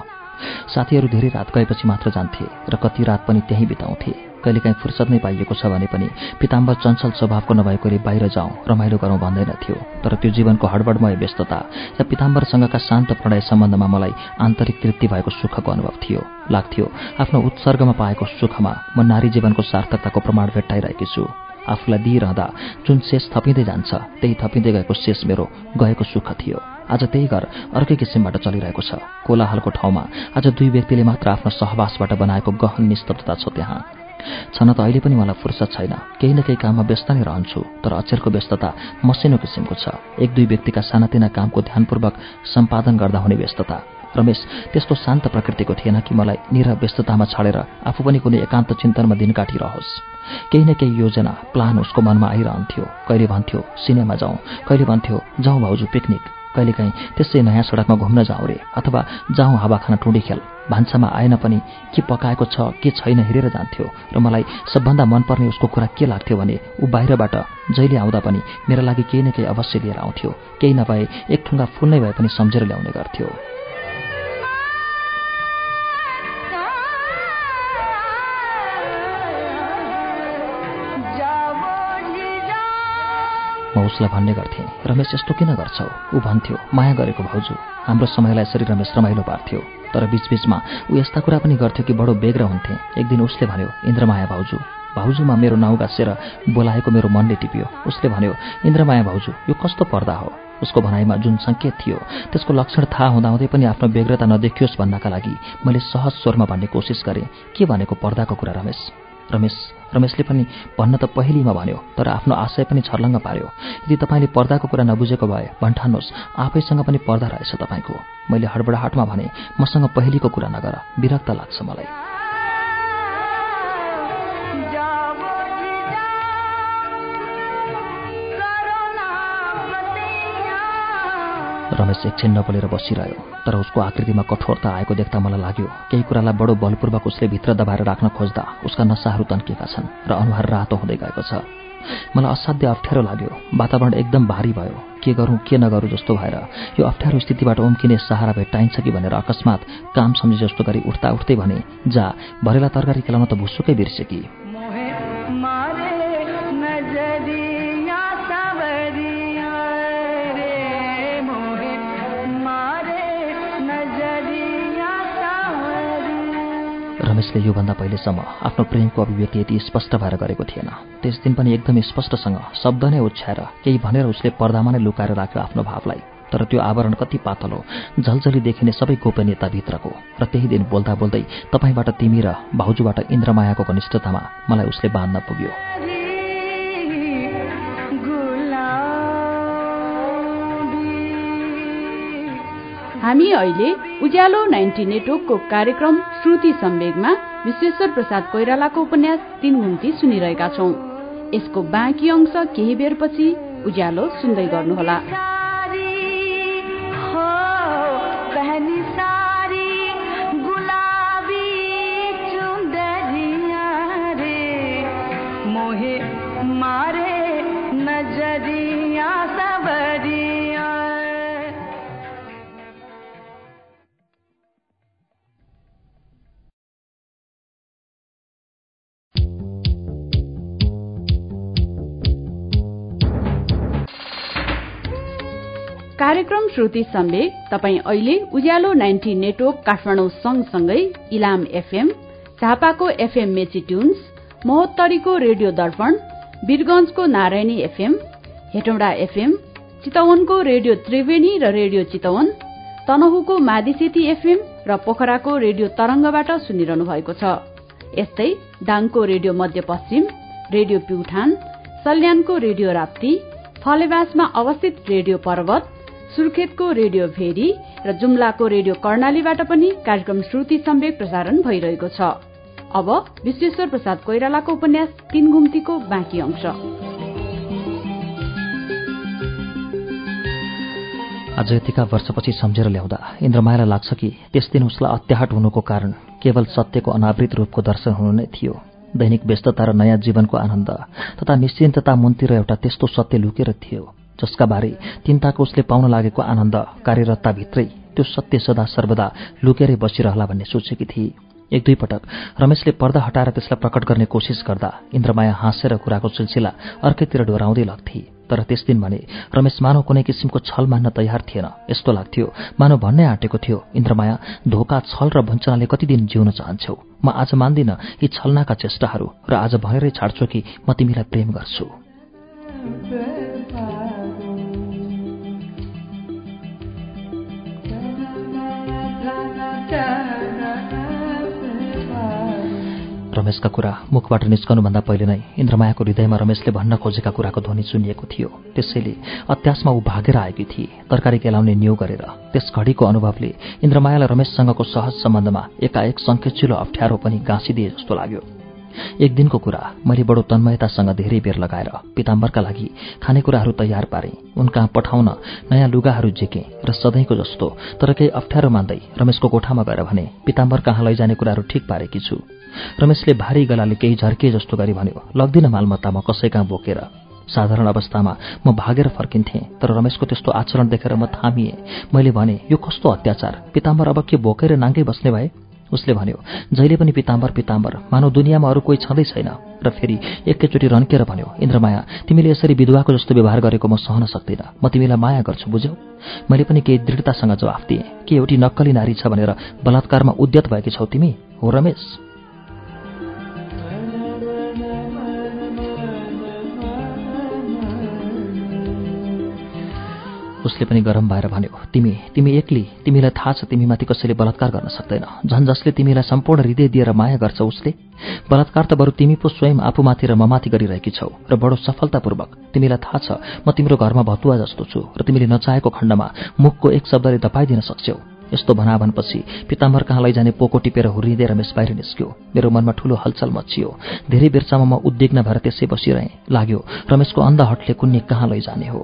साथीहरू 0.74 1.08
धेरै 1.08 1.28
रात 1.28 1.48
गएपछि 1.54 1.88
मात्र 1.88 2.10
जान्थे 2.10 2.44
र 2.68 2.76
कति 2.76 3.04
रात 3.04 3.24
पनि 3.28 3.40
त्यहीँ 3.48 3.68
बिताउँथे। 3.68 4.33
कहिलेकाहीँ 4.44 4.76
फुर्सद 4.82 5.08
नै 5.10 5.18
पाइएको 5.24 5.54
छ 5.54 5.72
भने 5.72 5.86
पनि 5.88 6.08
पिताम्बर 6.40 6.74
चञ्चल 6.84 7.10
स्वभावको 7.18 7.54
नभएकोले 7.54 7.98
बाहिर 8.06 8.28
जाउँ 8.36 8.50
रमाइलो 8.68 8.98
गरौँ 9.02 9.18
भन्दैनथ्यो 9.18 9.76
तर 10.04 10.14
त्यो 10.20 10.30
जीवनको 10.36 10.66
हडबडमय 10.72 11.14
व्यस्तता 11.22 11.58
या 11.96 12.04
पिताम्बरसँगका 12.10 12.78
शान्त 12.78 13.12
प्रणय 13.20 13.40
सम्बन्धमा 13.48 13.86
मलाई 13.94 14.12
आन्तरिक 14.40 14.76
तृप्ति 14.82 15.06
भएको 15.08 15.30
सुखको 15.40 15.70
अनुभव 15.72 15.94
थियो। 16.02 16.20
लाग्थ्यो 16.50 16.84
आफ्नो 17.20 17.38
उत्सर्गमा 17.48 17.94
पाएको 17.96 18.24
सुखमा 18.36 18.72
म 18.96 19.06
नारी 19.08 19.28
जीवनको 19.34 19.62
सार्थकताको 19.64 20.20
प्रमाण 20.20 20.46
भेट्टाइरहेकी 20.54 21.06
छु। 21.06 21.24
आफूलाई 21.64 22.00
दिइरहँदा 22.04 22.46
जुन 22.84 22.98
शेष 23.08 23.24
थपिँदै 23.32 23.64
जान्छ 23.64 23.90
त्यही 24.20 24.34
थपिँदै 24.36 24.72
गएको 24.76 24.94
शेष 24.94 25.24
मेरो 25.24 25.44
गएको 25.80 26.04
सुख 26.04 26.28
थियो। 26.36 26.58
आज 26.92 27.02
त्यही 27.08 27.26
घर 27.26 27.44
अर्कै 27.72 27.96
किसिमबाट 27.96 28.36
चलिरहेको 28.44 28.82
छ। 28.84 29.00
कोलाहालको 29.24 29.70
ठाउँमा 29.72 30.02
आज 30.36 30.46
दुई 30.52 30.68
व्यक्तिले 30.76 31.04
मात्र 31.08 31.28
आफ्नो 31.40 31.50
सहवासबाट 31.56 32.12
बनाएको 32.20 32.50
गहन 32.52 32.84
निस्तब्धता 32.84 33.34
छ 33.40 33.48
त्यहाँ। 33.56 34.03
छन 34.54 34.72
त 34.72 34.80
अहिले 34.80 35.00
पनि 35.00 35.14
मलाई 35.14 35.36
फुर्सद 35.42 35.68
छैन। 35.74 35.94
केही 36.20 36.34
न 36.34 36.40
केही 36.46 36.56
काममा 36.56 36.82
व्यस्त 36.82 37.10
नै 37.10 37.22
रहन्छु 37.22 37.60
तर 37.82 37.92
अचेरको 37.92 38.30
व्यस्तता 38.30 38.68
मसिनो 39.04 39.36
किसिमको 39.36 39.74
छ। 39.74 39.84
एक 40.20 40.30
दुई 40.34 40.46
व्यक्तिका 40.46 40.80
सानातिना 40.80 41.28
कामको 41.28 41.60
ध्यानपूर्वक 41.62 42.14
सम्पादन 42.54 42.94
गर्दा 42.96 43.18
हुने 43.18 43.36
व्यस्तता। 43.36 43.76
रमेश 44.16 44.38
त्यस्तो 44.72 44.94
शान्त 44.94 45.26
प्रकृतिको 45.26 45.74
थिएन 45.74 46.00
कि 46.06 46.14
मलाई 46.14 46.38
निर 46.54 46.68
व्यस्ततामा 46.78 47.24
छाडेर 47.34 47.58
आफू 47.86 48.00
पनि 48.06 48.18
कुनै 48.22 48.38
एकान्त 48.46 48.72
चिन्तनमा 48.78 49.14
दिन 49.18 49.32
काटिरहोस्। 49.34 49.90
केही 50.50 50.64
न 50.64 50.72
केही 50.78 50.94
योजना 51.02 51.32
प्लान 51.52 51.78
उसको 51.82 52.00
मनमा 52.02 52.28
आइरहन्थ्यो। 52.28 52.84
कहिले 53.08 53.26
भन्थ्यो 53.26 53.60
सिनेमा 53.82 54.14
जाउँ। 54.14 54.36
कहिले 54.68 54.84
भन्थ्यो 54.86 55.16
जाउँ 55.42 55.60
भाउजू 55.60 55.86
पिकनिक। 55.92 56.43
कहिलेकाहीँ 56.54 56.92
त्यसै 57.16 57.42
नयाँ 57.42 57.62
सडकमा 57.68 57.96
घुम्न 57.96 58.22
जाउँ 58.24 58.46
रे 58.48 58.58
अथवा 58.78 59.00
जाउँ 59.36 59.56
हावा 59.58 59.76
खान 59.84 59.96
टुँडी 60.02 60.20
खेल। 60.26 60.40
भान्सामा 60.70 61.08
आएन 61.12 61.36
पनि 61.44 61.58
के 61.92 62.02
पकाएको 62.08 62.44
छ 62.48 62.56
के 62.80 62.90
छैन 62.96 63.20
हेरेर 63.28 63.48
जान्थ्यो 63.52 63.84
र 64.14 64.18
मलाई 64.18 64.44
सबभन्दा 64.72 65.04
मनपर्ने 65.04 65.48
उसको 65.48 65.66
कुरा 65.68 65.86
के 65.92 66.06
लाग्थ्यो 66.06 66.36
भने 66.40 66.56
ऊ 66.80 66.86
बाहिरबाट 66.88 67.34
जहिले 67.76 67.96
आउँदा 68.00 68.20
पनि 68.24 68.40
मेरा 68.68 68.82
लागि 68.82 69.02
केही 69.10 69.22
न 69.22 69.30
केही 69.36 69.48
अवश्य 69.52 69.78
लिएर 69.84 69.98
आउँथ्यो। 69.98 70.30
केही 70.60 70.74
नभए 70.74 71.06
एक 71.34 71.44
ठुङ्गा 71.46 71.64
फुल 71.76 71.88
नै 71.90 72.00
भए 72.00 72.12
पनि 72.16 72.28
सम्झेर 72.32 72.64
ल्याउने 72.64 72.90
गर्थ्यो। 72.96 73.28
म 83.76 83.86
उसलाई 83.86 84.08
भन्ने 84.14 84.32
गर्थेँ 84.34 84.66
रमेश 84.86 85.14
यस्तो 85.14 85.34
किन 85.34 85.54
गर्छौ? 85.54 85.86
ऊ 86.14 86.18
भन्थ्यो 86.20 86.56
माया 86.74 86.92
गरेको 86.94 87.22
भाउजू 87.22 87.54
हाम्रो 87.86 88.06
समयलाई 88.06 88.44
यसरी 88.44 88.64
रमेश 88.70 88.92
रमाइलो 88.96 89.22
पार्थ्यो। 89.22 89.60
तर 89.92 90.06
बिचबिचमा 90.10 90.58
ऊ 90.90 90.96
यस्ता 90.96 91.20
कुरा 91.20 91.38
पनि 91.38 91.54
गर्थ्यो 91.58 91.86
कि 91.86 91.92
बडो 91.92 92.14
बेग्र 92.22 92.42
हुन्थे। 92.50 92.74
एक 93.00 93.06
दिन 93.08 93.20
उसले 93.20 93.46
भन्यो 93.46 93.68
इन्द्रमाया 93.90 94.26
भाउजू 94.26 94.58
भाउजूमा 94.96 95.34
मेरो 95.36 95.56
नाउँ 95.56 95.76
गाँसेर 95.78 96.08
बोलाएको 96.54 96.90
मेरो 96.90 97.08
मनले 97.10 97.34
टिप्यो। 97.42 97.66
उसले 97.90 98.08
भन्यो 98.14 98.34
इन्द्रमाया 98.66 99.02
भाउजू 99.02 99.32
यो 99.48 99.54
कस्तो 99.58 99.84
पर्दा 99.90 100.14
हो? 100.22 100.32
उसको 100.62 100.80
भनाइमा 100.80 101.16
जुन 101.18 101.36
सङ्केत 101.42 101.74
थियो 101.82 101.98
त्यसको 102.30 102.54
लक्षण 102.54 102.84
थाहा 102.94 103.08
हुँदाहुँदै 103.18 103.46
पनि 103.50 103.64
आफ्नो 103.74 103.88
बेग्रता 103.90 104.26
नदेखियोस् 104.26 104.78
भन्नका 104.78 105.08
लागि 105.10 105.34
मैले 105.66 105.80
सहज 105.90 106.12
स्वरमा 106.22 106.44
भन्ने 106.46 106.66
कोसिस 106.70 107.02
गरेँ। 107.06 107.26
के 107.56 107.64
भनेको 107.66 107.94
पर्दाको 107.98 108.34
कुरा 108.34 108.52
रमेश? 108.62 109.03
रमेश 109.32 109.56
रमेशले 109.94 110.22
पनि 110.28 110.46
भन्न 110.78 110.96
त 110.96 111.04
पहिलीमा 111.16 111.52
भन्यो 111.52 111.78
तर 111.96 112.08
आफ्नो 112.08 112.34
आशय 112.34 112.64
पनि 112.64 112.80
छर्लङ्ग 112.80 113.16
पार्यो। 113.22 113.46
यदि 113.86 113.96
तपाईँले 113.96 114.26
पर्दाको 114.36 114.68
कुरा 114.68 114.84
नबुझेको 114.84 115.26
भए 115.26 115.46
भन्ठान्नुहोस् 115.62 116.12
आफैसँग 116.38 116.80
पनि 116.84 116.98
पर्दा 117.06 117.26
रहेछ 117.26 117.54
तपाईँको। 117.54 117.94
मैले 118.30 118.46
हडबडाहटमा 118.46 119.04
भने 119.04 119.26
मसँग 119.60 119.86
पहिलीको 119.96 120.28
कुरा 120.28 120.48
नगर 120.48 120.74
विरक्त 120.98 121.30
लाग्छ 121.30 121.62
मलाई। 121.62 122.13
रमेश 131.74 132.02
एकछिन 132.06 132.30
नबोलेर 132.38 132.66
बसिरह्यो 132.70 133.18
तर 133.44 133.54
उसको 133.56 133.80
आकृतिमा 133.80 134.22
कठोरता 134.30 134.68
आएको 134.78 134.94
देख्दा 134.94 135.18
मलाई 135.18 135.40
लाग्यो 135.40 135.66
केही 135.90 136.02
कुरालाई 136.06 136.34
बडो 136.38 136.54
बलपूर्वक 136.62 137.06
उसले 137.10 137.26
भित्र 137.34 137.54
दबाएर 137.58 137.82
राख्न 137.90 138.08
खोज्दा 138.14 138.42
उसका 138.66 138.84
नसाहरू 138.84 139.24
तन्किएका 139.26 139.66
छन् 139.72 139.90
र 140.08 140.10
अनुहार 140.22 140.46
रातो 140.54 140.76
हुँदै 140.78 140.96
गएको 141.02 141.22
छ। 141.26 141.42
मलाई 142.14 142.32
असाध्य 142.32 142.66
अप्ठ्यारो 142.66 143.02
लाग्यो 143.02 143.30
वातावरण 143.58 143.94
एकदम 144.00 144.22
भारी 144.26 144.52
भयो 144.54 144.78
के 145.02 145.12
गरौँ 145.18 145.38
के 145.42 145.56
नगरौँ 145.58 145.90
जस्तो 145.90 146.14
भएर। 146.14 146.36
यो 146.78 146.86
अप्ठ्यारो 146.86 147.18
स्थितिबाट 147.18 147.58
उम्किने 147.60 147.96
सहारा 148.06 148.32
भेट्टाइन्छ 148.38 148.80
कि 148.80 148.90
भनेर 148.94 149.14
अकस्मात 149.20 149.60
काम 149.96 150.12
सम्झे 150.14 150.38
जस्तो 150.46 150.64
गरी 150.64 150.80
उठ्दा 150.88 151.10
उठ्दै 151.18 151.36
भने 151.42 151.58
जा 151.90 152.06
भरेला 152.44 152.68
तरकारी 152.70 153.00
खेलाउन 153.02 153.26
त 153.26 153.34
भुसुकै 153.34 153.74
बिर्से 153.74 154.04
कि। 154.06 154.43
रमेशले 167.14 167.40
योभन्दा 167.46 167.72
पहिलेसम्म 167.78 168.20
आफ्नो 168.42 168.62
प्रेमको 168.70 169.02
अभिव्यक्ति 169.02 169.38
यति 169.38 169.58
स्पष्ट 169.70 169.94
भएर 170.02 170.14
गरेको 170.18 170.44
थिएन। 170.50 170.70
त्यस 171.02 171.20
दिन 171.22 171.34
पनि 171.38 171.54
एकदम 171.54 171.80
स्पष्टसँग 171.86 172.38
शब्द 172.58 172.84
नै 172.90 172.98
उछ्याएर 172.98 173.40
केही 173.62 173.78
भनेर 173.78 174.06
उसले 174.10 174.30
पर्दामा 174.34 174.70
नै 174.74 174.78
लुकाएर 174.82 175.14
राख्यो 175.14 175.42
आफ्नो 175.42 175.62
भावलाई। 175.62 176.00
तर 176.32 176.44
त्यो 176.50 176.60
आवरण 176.60 176.94
कति 176.98 177.18
पातलो 177.22 177.58
झलझली 178.02 178.40
देखिने 178.42 178.72
सबै 178.74 178.98
गोपनीयताभित्रको। 178.98 179.90
र 180.20 180.24
त्यही 180.26 180.46
दिन 180.50 180.62
बोल्दा 180.66 180.94
बोल्दै 180.98 181.22
तपाईँबाट 181.54 181.88
तिमी 182.02 182.20
र 182.26 182.34
भाउजूबाट 182.58 182.98
इन्द्रमायाको 183.14 183.62
घनिष्ठतामा 183.62 184.22
मलाई 184.50 184.66
उसले 184.66 184.90
बाँध्न 184.90 185.16
पुग्यो। 185.22 185.50
हामी 193.04 193.30
अहिले 193.32 193.72
उज्यालो 194.02 194.44
नाइन्टी 194.46 194.84
नेटवर्कको 194.84 195.36
कार्यक्रम 195.50 195.96
श्रुति 196.22 196.52
सम्वेगमा 196.52 197.10
विश्वेश्वर 197.46 197.90
प्रसाद 197.90 198.28
कोइरालाको 198.32 198.82
उपन्यास 198.82 199.18
तीन 199.42 199.60
घुम्ती 199.60 199.92
सुनिरहेका 199.92 200.48
छौं। 200.48 200.70
यसको 201.34 201.62
बाँकी 201.62 202.08
अंश 202.08 202.32
केही 202.56 202.74
बेरपछि 202.74 203.28
उज्यालो 203.66 204.08
सुन्दै 204.22 204.46
गर्नुहोला। 204.46 204.98
कार्यक्रम 236.24 236.46
श्रुति 236.48 236.82
सम्वेक 236.92 237.32
तपाईँ 237.50 237.78
अहिले 237.80 238.14
उज्यालो 238.32 238.72
नाइन्टी 238.72 239.14
नेटवर्क 239.14 239.56
काठमाडौँ 239.66 240.08
सँगसँगै 240.16 240.78
इलाम 241.12 241.44
एफएम 241.60 241.88
झापाको 242.40 242.88
एफएम 243.04 243.34
मेची 243.34 243.60
ट्युन्स 243.68 243.96
महोत्तरीको 244.46 245.16
रेडियो 245.18 245.50
दर्पण 245.58 245.96
वीरगंजको 246.48 247.06
नारायणी 247.06 247.56
एफएम 247.62 247.96
हेटौँडा 248.54 248.90
एफएम 249.04 249.34
चितवनको 249.84 250.40
रेडियो 250.42 250.74
त्रिवेणी 250.86 251.36
र 251.42 251.52
रेडियो 251.58 251.84
चितवन 251.92 252.30
तनहुको 252.88 253.38
मादिसेती 253.50 254.06
एफएम 254.14 254.38
र 254.68 254.76
पोखराको 254.86 255.36
रेडियो 255.44 255.68
तरंगबाट 255.76 256.32
सुनिरहनु 256.46 256.84
भएको 256.88 257.18
छ। 257.20 257.36
यस्तै 258.00 258.30
दाङको 258.64 259.04
रेडियो 259.12 259.32
मध्यपश्चिम 259.42 260.08
रेडियो 260.52 260.78
प्युठान 260.88 261.36
सल्यानको 261.84 262.38
रेडियो 262.48 262.72
राप्ती 262.80 263.14
फलेवासमा 263.62 264.32
अवस्थित 264.36 264.84
रेडियो 264.88 265.18
पर्वत 265.28 265.72
सुर्खेतको 266.16 266.70
रेडियो 266.72 267.06
भेरी 267.08 267.48
र 267.86 267.92
जुम्लाको 267.92 268.46
रेडियो 268.46 268.74
कर्णालीबाट 268.74 269.40
पनि 269.48 269.70
कार्यक्रम 269.86 270.20
श्रुति 270.22 270.58
सम्वेक 270.58 270.98
प्रसारण 270.98 271.40
भइरहेको 271.42 271.88
छ। 271.88 272.00
अब 272.72 272.88
विश्वेश्वर 273.24 273.68
प्रसाद 273.68 273.98
कोइरालाको 274.06 274.52
उपन्यास 274.52 274.88
तीन 275.12 275.30
घुम्तीको 275.32 275.78
बाँकी 275.90 276.20
अंश। 276.20 276.44
आज 281.34 281.52
यतिका 281.52 281.82
वर्षपछि 281.92 282.32
सम्झेर 282.32 282.68
ल्याउँदा 282.68 282.98
इन्द्रमायालाई 283.22 283.68
लाग्छ 283.68 283.94
कि 283.94 284.08
त्यस 284.32 284.50
दिन 284.52 284.62
उसलाई 284.64 284.92
अत्याहट 284.94 285.32
हुनुको 285.32 285.60
कारण 285.60 285.92
केवल 286.22 286.44
सत्यको 286.54 286.90
अनावृत 286.90 287.34
रूपको 287.34 287.62
दर्शन 287.62 287.92
हुनु 287.92 288.12
नै 288.12 288.26
थियो। 288.30 288.54
दैनिक 288.96 289.26
व्यस्तता 289.26 289.64
र 289.64 289.72
नयाँ 289.74 289.98
जीवनको 289.98 290.36
आनन्द 290.36 290.70
तथा 291.18 291.34
निश्चिन्तता 291.34 291.94
मुनतिर 291.96 292.32
एउटा 292.32 292.54
त्यस्तो 292.54 292.86
सत्य 292.86 293.18
लुकेर 293.18 293.52
थियो। 293.58 294.03
जसका 294.20 294.46
बारे 294.46 294.70
चिन्ताको 295.06 295.42
उसले 295.42 295.62
पाउन 295.70 295.90
लागेको 295.90 296.22
आनन्द 296.22 296.56
कार्यरतताभित्रै 296.86 297.66
त्यो 297.94 298.04
सत्य 298.04 298.38
सदा 298.38 298.64
सर्वदा 298.74 299.06
लुकेरै 299.44 299.76
बसिरहला 299.76 300.26
भन्ने 300.26 300.44
सोचेकी 300.44 300.84
थिए। 300.84 301.12
एक 301.52 301.62
दुई 301.64 301.74
पटक 301.78 302.02
रमेशले 302.40 302.72
पर्दा 302.80 303.00
हटाएर 303.00 303.30
त्यसलाई 303.30 303.60
प्रकट 303.62 303.84
गर्ने 303.84 304.04
कोसिस 304.10 304.42
गर्दा 304.48 304.70
इन्द्रमाया 304.94 305.32
हाँसेर 305.32 305.76
कुराको 305.84 306.08
सिलसिला 306.08 306.50
अर्कैतिर 306.82 307.22
डोराउँदै 307.24 307.64
लाग्थे। 307.64 308.00
तर 308.30 308.42
त्यस 308.48 308.64
दिन 308.66 308.80
भने 308.80 308.98
रमेश 309.36 309.58
मानव 309.62 309.82
कुनै 309.86 310.02
किसिमको 310.02 310.38
छल 310.40 310.66
मान्न 310.66 310.90
तयार 310.96 311.22
थिएन। 311.28 311.46
यस्तो 311.70 311.92
लाग्थ्यो 311.92 312.26
मानव 312.60 312.78
भन्नै 312.80 313.04
आँटेको 313.04 313.38
थियो 313.38 313.58
इन्द्रमाया 313.76 314.18
धोका 314.48 314.80
छल 314.90 315.08
र 315.14 315.18
वञ्चनाले 315.20 315.66
कति 315.70 315.86
दिन 315.86 316.06
जिउन 316.10 316.30
चाहन्छौ? 316.32 316.74
म 317.04 317.06
आज 317.12 317.34
मान्दिन 317.36 317.70
यी 318.02 318.08
छलनाका 318.08 318.54
चेष्टाहरू 318.54 319.06
र 319.30 319.32
आज 319.44 319.54
भनेरै 319.60 319.90
छाड्छु 319.94 320.26
कि 320.26 320.40
म 320.66 320.72
तिमीलाई 320.72 321.06
प्रेम 321.12 321.28
गर्छु। 321.30 321.64
रमेशका 333.14 333.48
कुरा 333.48 333.72
मुखबाट 333.94 334.24
निस्कनुभन्दा 334.26 334.80
पहिले 334.84 335.06
नै 335.06 335.20
इन्द्रमायाको 335.38 335.84
हृदयमा 335.84 336.16
रमेशले 336.18 336.50
भन्न 336.50 336.76
खोजेका 336.76 337.10
कुराको 337.16 337.40
ध्वनि 337.40 337.62
सुनिएको 337.62 338.04
थियो। 338.10 338.28
त्यसैले 338.54 338.94
अत्यासमा 339.30 339.70
ऊ 339.72 339.80
भागेर 339.80 340.16
आएकी 340.16 340.44
थिए। 340.44 340.68
तरकारी 340.90 341.18
केलाउने 341.24 341.54
न्यू 341.54 341.74
गरेर 341.74 342.04
त्यस 342.32 342.52
घडीको 342.52 342.84
अनुभवले 342.84 343.30
इन्द्रमायालाई 343.64 344.08
रमेशसँगको 344.12 344.64
सहज 344.74 344.94
सम्बन्धमा 345.02 345.42
एकाएक 345.62 345.98
सङ्केचिलो 346.06 346.54
अप्ठ्यारो 346.54 346.96
पनि 347.00 347.18
गाँसिदिए 347.22 347.68
जस्तो 347.78 347.94
लाग्यो। 347.94 348.43
एक 349.00 349.14
दिनको 349.14 349.38
कुरा 349.38 349.60
मैले 349.86 350.02
बडो 350.02 350.22
तन्मयतासँग 350.30 350.90
धेरै 350.96 351.20
बेर 351.20 351.36
लगाएर 351.38 351.70
पिताम्बरका 351.96 352.40
लागि 352.40 352.68
खानेकुराहरू 353.02 353.52
तयार 353.60 353.84
पारे। 353.92 354.12
उनकहाँ 354.36 354.70
पठाउन 354.74 355.08
नयाँ 355.52 355.68
लुगाहरू 355.68 356.10
झिकेँ 356.10 356.44
र 356.64 356.72
सधैँको 356.72 357.14
जस्तो 357.14 357.46
तर 357.80 357.92
केही 357.92 358.10
अप्ठ्यारो 358.20 358.50
मान्दै 358.50 358.80
रमेशको 359.00 359.28
कोठामा 359.28 359.62
गएर 359.62 359.82
भने 359.82 360.04
पिताम्बर 360.26 360.60
कहाँ 360.60 360.84
लैजाने 360.84 361.14
कुराहरू 361.14 361.42
ठिक 361.50 361.62
पारेकी 361.68 362.00
छु? 362.00 362.16
रमेशले 362.80 363.14
भारी 363.14 363.44
गलाले 363.46 363.74
केही 363.74 363.94
झर्किए 363.94 364.32
जस्तो 364.32 364.56
गरी 364.56 364.72
भन्यो 364.72 365.02
लग्दिन 365.16 365.46
मालमत्ता 365.46 365.90
म 365.90 366.00
कसै 366.06 366.28
कहाँ 366.28 366.46
बोकेर? 366.46 366.80
साधारण 367.24 367.66
अवस्थामा 367.66 368.12
म 368.46 368.52
भागेर 368.52 368.88
फर्किन्थेँ 368.96 369.58
तर 369.60 369.68
रमेशको 369.74 370.06
त्यस्तो 370.06 370.30
आचरण 370.30 370.68
देखेर 370.68 370.94
म 370.94 371.06
थामिएँ। 371.08 371.56
मैले 371.94 372.10
भने 372.10 372.40
यो 372.50 372.56
कस्तो 372.56 372.88
अत्याचार? 372.88 373.34
पिताम्बर 373.54 373.88
अब 373.88 373.98
के 374.08 374.16
बोकेर 374.16 374.56
नाङ्गै 374.56 374.82
बस्ने 374.82 375.10
भए? 375.10 375.30
उसले 375.72 375.94
भन्यो 375.94 376.18
जहिले 376.52 376.76
पनि 376.76 376.92
पिताम्बर 376.92 377.30
पिताम्बर 377.30 377.76
मानव 377.92 378.10
दुनियाँमा 378.10 378.50
अरू 378.50 378.60
कोही 378.60 378.78
छँदै 378.84 379.04
छैन। 379.04 379.28
र 379.64 379.70
फेरि 379.70 379.98
एकैचोटि 380.28 380.66
रन्केर 380.68 381.02
भन्यो 381.04 381.28
इन्द्रमाया 381.40 381.80
तिमीले 382.08 382.30
यसरी 382.30 382.54
विधवाको 382.54 382.92
जस्तो 382.92 383.14
व्यवहार 383.14 383.40
गरेको 383.40 383.68
म 383.68 383.76
सहन 383.76 384.04
सक्दिनँ। 384.04 384.60
म 384.62 384.68
तिमीलाई 384.68 384.98
माया 385.00 385.20
गर्छु 385.24 385.50
बुझ्यौ? 385.50 385.72
मैले 386.30 386.44
पनि 386.44 386.60
केही 386.60 386.78
दृढतासँग 386.84 387.34
जवाफ 387.40 387.62
दिएँ। 387.68 387.84
के 388.08 388.14
एउटी 388.16 388.36
नक्कली 388.36 388.72
नारी 388.72 388.94
छ 388.94 389.06
भनेर 389.08 389.30
बलात्कारमा 389.64 390.12
उद्यत 390.20 390.48
भएकी 390.52 390.70
छौ 390.70 390.84
तिमी? 390.84 391.10
हो 391.42 391.50
रमेश? 391.50 392.13
उसले 400.44 400.64
पनि 400.66 400.80
गरम 400.80 401.08
भएर 401.08 401.26
भन्यो 401.28 401.58
तिमी 401.72 401.92
तिमी 402.14 402.30
एक्ली 402.38 402.62
तिमीलाई 402.84 403.10
थाहा 403.10 403.32
छ 403.32 403.44
तिमीमाथि 403.50 403.84
कसैले 403.86 404.14
बलात्कार 404.14 404.50
गर्न 404.50 404.68
सक्दैन। 404.68 405.04
झन् 405.24 405.46
जसले 405.46 405.72
तिमीलाई 405.72 406.04
सम्पूर्ण 406.04 406.42
हृदय 406.42 406.68
दिएर 406.68 406.92
माया 406.92 407.16
गर्छ 407.16 407.40
उसले 407.42 407.70
बलात्कार 408.30 408.64
त 408.64 408.72
बरु 408.74 408.90
तिमी 409.00 409.14
पो 409.16 409.28
स्वयं 409.28 409.58
आफूमाथि 409.60 410.06
र 410.06 410.14
ममाथि 410.14 410.50
गरिरहेकी 410.50 410.90
छौ 410.90 411.08
र 411.30 411.36
बडो 411.36 411.56
सफलतापूर्वक। 411.66 412.30
तिमीलाई 412.52 412.78
थाहा 412.78 412.98
छ 412.98 413.08
म 413.46 413.50
तिम्रो 413.56 413.76
घरमा 413.76 414.02
भतुवा 414.04 414.36
जस्तो 414.42 414.64
छु 414.68 414.80
र 414.98 415.00
तिमीले 415.02 415.26
नचाहेको 415.32 415.70
खण्डमा 415.70 416.06
मुखको 416.40 416.70
एक 416.76 416.84
शब्दले 416.86 417.18
दपाइदिन 417.24 417.60
सक्छौ। 417.60 417.96
यस्तो 418.32 418.54
भनाभनपछि 418.54 419.18
पिताम्बर 419.48 419.82
कहाँ 419.88 420.02
लैजाने 420.02 420.30
पोको 420.40 420.58
टिपेर 420.58 420.86
हुर्रिँदै 420.90 421.26
रमेश 421.26 421.52
बाहिर 421.56 421.74
निस्क्यो। 421.76 422.08
मेरो 422.34 422.50
मनमा 422.50 422.72
ठूलो 422.72 422.94
हलचल 422.96 423.30
मचियो। 423.30 423.68
धेरै 424.10 424.28
बेरसम्म 424.34 424.64
म 424.64 424.74
उद्विग्न 424.82 425.22
भएर 425.22 425.38
त्यसै 425.44 425.66
बसिरहेँ। 425.70 426.32
लाग्यो 426.32 426.58
रमेशको 426.90 427.20
अन्ध 427.20 427.40
हटले 427.40 427.72
कुन्नी 427.78 428.00
कहाँ 428.10 428.28
लैजाने 428.28 428.68
हो? 428.74 428.80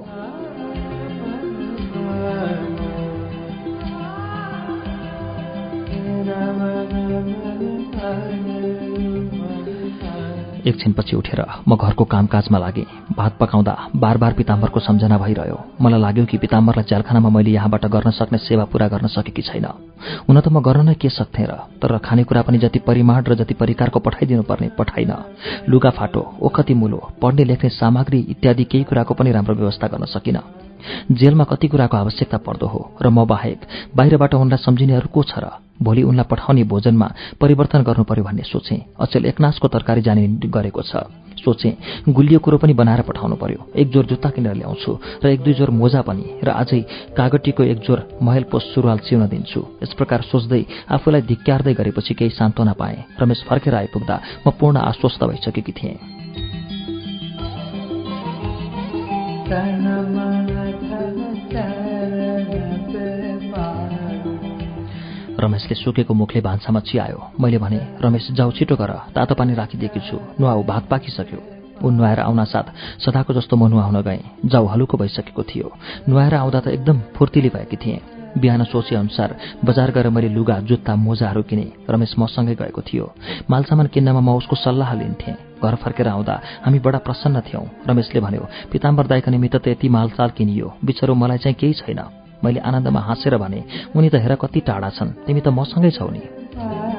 एकछिनपछि 10.71 11.15
उठेर 11.15 11.41
म 11.67 11.75
घरको 11.75 12.03
कामकाजमा 12.07 12.57
लागेँ। 12.57 12.85
भात 13.11 13.33
पकाउँदा 13.39 13.73
बार 13.95 14.17
बार 14.17 14.33
पिताम्बरको 14.33 14.79
सम्झना 14.79 15.17
भइरह्यो। 15.17 15.57
मलाई 15.81 15.99
लाग्यो 15.99 16.25
कि 16.25 16.37
पिताम्बरलाई 16.37 16.85
च्यालखानामा 16.89 17.29
मैले 17.29 17.51
यहाँबाट 17.51 17.85
गर्न 17.85 18.09
सक्ने 18.11 18.37
सेवा 18.39 18.65
पूरा 18.71 18.87
गर्न 18.87 19.07
सकेकी 19.07 19.41
छैन। 19.41 19.67
हुन 20.27 20.39
त 20.39 20.47
म 20.47 20.61
गर्न 20.61 20.85
नै 20.87 20.95
के 20.95 21.09
सक्थेँ 21.11 21.45
र 21.45 21.53
तर 21.77 21.97
खानेकुरा 21.99 22.41
पनि 22.41 22.57
जति 22.57 22.79
परिमाण 22.87 23.23
र 23.23 23.35
जति 23.35 23.53
परिकारको 23.53 23.99
पठाइदिनु 23.99 24.43
पर्ने 24.49 24.69
पठाइन। 24.79 25.11
लुगा 25.69 25.89
फाटो 25.91 26.21
ओखती 26.41 26.73
मुलो 26.73 26.99
पढ्ने 27.21 27.43
लेख्ने 27.45 27.69
सामग्री 27.71 28.19
इत्यादि 28.33 28.63
केही 28.63 28.83
कुराको 28.83 29.13
पनि 29.13 29.31
राम्रो 29.31 29.55
व्यवस्था 29.55 29.87
गर्न 29.87 30.05
सकिनँ। 30.07 30.70
जेलमा 31.11 31.43
कति 31.43 31.67
कुराको 31.67 31.97
आवश्यकता 31.97 32.37
पर्दो 32.37 32.67
हो 32.67 32.81
र 33.01 33.09
म 33.09 33.25
बाहेक 33.25 33.59
बाहिरबाट 33.95 34.33
उनलाई 34.35 34.63
सम्झिनेहरू 34.63 35.07
को 35.09 35.23
छ 35.23 35.39
र? 35.39 35.45
भोलि 35.81 36.03
उनलाई 36.03 36.25
पठाउने 36.29 36.63
भोजनमा 36.63 37.07
परिवर्तन 37.41 37.81
गर्नु 37.81 38.03
पर्यो 38.05 38.23
भन्ने 38.23 38.43
सोचे। 38.45 38.75
अचेल 39.01 39.25
एकनासको 39.25 39.67
तरकारी 39.67 40.01
जाने 40.01 40.27
गरेको 40.45 40.81
छ। 40.81 41.09
सोचे 41.41 41.69
गुलियो 42.05 42.39
कुरो 42.39 42.57
पनि 42.61 42.73
बनाएर 42.77 43.01
पठाउनु 43.01 43.35
पर्यो। 43.41 43.73
एक 43.73 43.89
जोर 43.89 44.05
जुत्ता 44.05 44.29
किनेर 44.29 44.55
ल्याउँछु 44.61 44.91
र 45.25 45.27
एक 45.33 45.41
दुई 45.41 45.53
जोर 45.57 45.69
मोजा 45.73 46.01
पनि 46.05 46.45
र 46.45 46.49
आजै 46.53 46.81
कागटीको 47.17 47.63
एक 47.63 47.79
जोर 47.81 48.21
महल 48.21 48.43
पोस्ट 48.45 48.67
सुरुवाल 48.77 48.97
चिउन 49.09 49.25
दिन्छु। 49.25 49.61
यस 49.81 49.93
प्रकार 49.97 50.21
सोच्दै 50.21 50.61
आफूलाई 50.85 51.21
धिक्क्यार्दै 51.25 51.73
गरेपछि 51.73 52.13
केही 52.13 52.29
सान्त्वना 52.37 52.73
पाएँ। 52.77 53.17
रमेश 53.17 53.41
फर्केर 53.49 53.73
आइपुग्दा 53.73 54.15
म 54.45 54.49
पूर्ण 54.53 54.77
आश्वस्त 54.77 55.23
भइसकेकी 55.23 55.73
थिएँ। 55.73 56.20
रमेशले 65.39 65.75
सुकेको 65.75 66.13
मुखले 66.13 66.41
भान्सामा 66.41 66.79
चियायो। 66.79 67.31
मैले 67.39 67.57
भने 67.57 67.79
रमेश 68.01 68.31
जाऊ 68.31 68.51
छिटो 68.51 68.75
गर। 68.75 68.91
तातो 69.15 69.35
पानी 69.35 69.53
राखिदिएकी 69.53 69.99
छु। 69.99 70.19
नुहाउ 70.39 70.63
भात 70.63 70.87
पाकिसक्यो। 70.87 71.39
ऊ 71.83 71.89
नुहाएर 71.89 72.19
आउन 72.19 72.43
साथ 72.45 72.63
सदाको 73.01 73.33
जस्तो 73.33 73.57
म 73.57 73.67
नुहाउन 73.67 74.01
गएँ। 74.01 74.23
जाउ 74.45 74.65
हलुको 74.65 74.97
भइसकेको 74.97 75.43
थियो। 75.43 75.71
नुहाएर 76.09 76.35
आउँदा 76.35 76.59
त 76.59 76.67
एकदम 76.67 76.99
फुर्तिली 77.15 77.49
भएकी 77.49 77.77
थिएँ। 77.77 77.99
बिहान 78.37 78.63
सोचे 78.63 78.95
अनुसार 78.95 79.35
बजार 79.65 79.91
गएर 79.91 80.09
मैले 80.09 80.29
लुगा 80.29 80.59
जुत्ता 80.59 80.95
मोजाहरू 80.95 81.43
किने। 81.43 81.71
रमेश 81.89 82.15
मसँगै 82.19 82.55
गएको 82.55 82.81
थियो। 82.81 83.13
मालसामान 83.49 83.87
किन्नमा 83.87 84.19
म 84.19 84.29
उसको 84.29 84.55
सल्लाह 84.55 84.93
लिन्थेँ। 84.93 85.50
घर 85.63 85.75
फर्केर 85.75 86.07
आउँदा 86.07 86.35
हामी 86.65 86.79
बडा 86.79 86.99
प्रसन्न 87.05 87.41
थियौँ। 87.47 87.65
रमेशले 87.89 88.19
भन्यो 88.21 88.43
पिताम्बर 88.71 89.07
दाईका 89.07 89.31
निमित्त 89.31 89.55
त 89.55 89.67
यति 89.67 89.89
मालसाल 89.89 90.29
किनियो। 90.37 90.67
बिचरो 90.85 91.13
मलाई 91.15 91.37
चाहिँ 91.37 91.55
केही 91.55 91.73
छैन। 91.73 92.01
मैले 92.43 92.59
आनन्दमा 92.59 92.99
हाँसेर 92.99 93.37
भने 93.37 93.63
उनी 93.95 94.09
त 94.09 94.15
हेर 94.15 94.35
कति 94.41 94.59
टाढा 94.67 94.89
छन्। 94.97 95.09
तिमी 95.25 95.41
त 95.41 95.47
मसँगै 95.53 95.91
छौ 95.91 96.09
नि। 96.09 96.90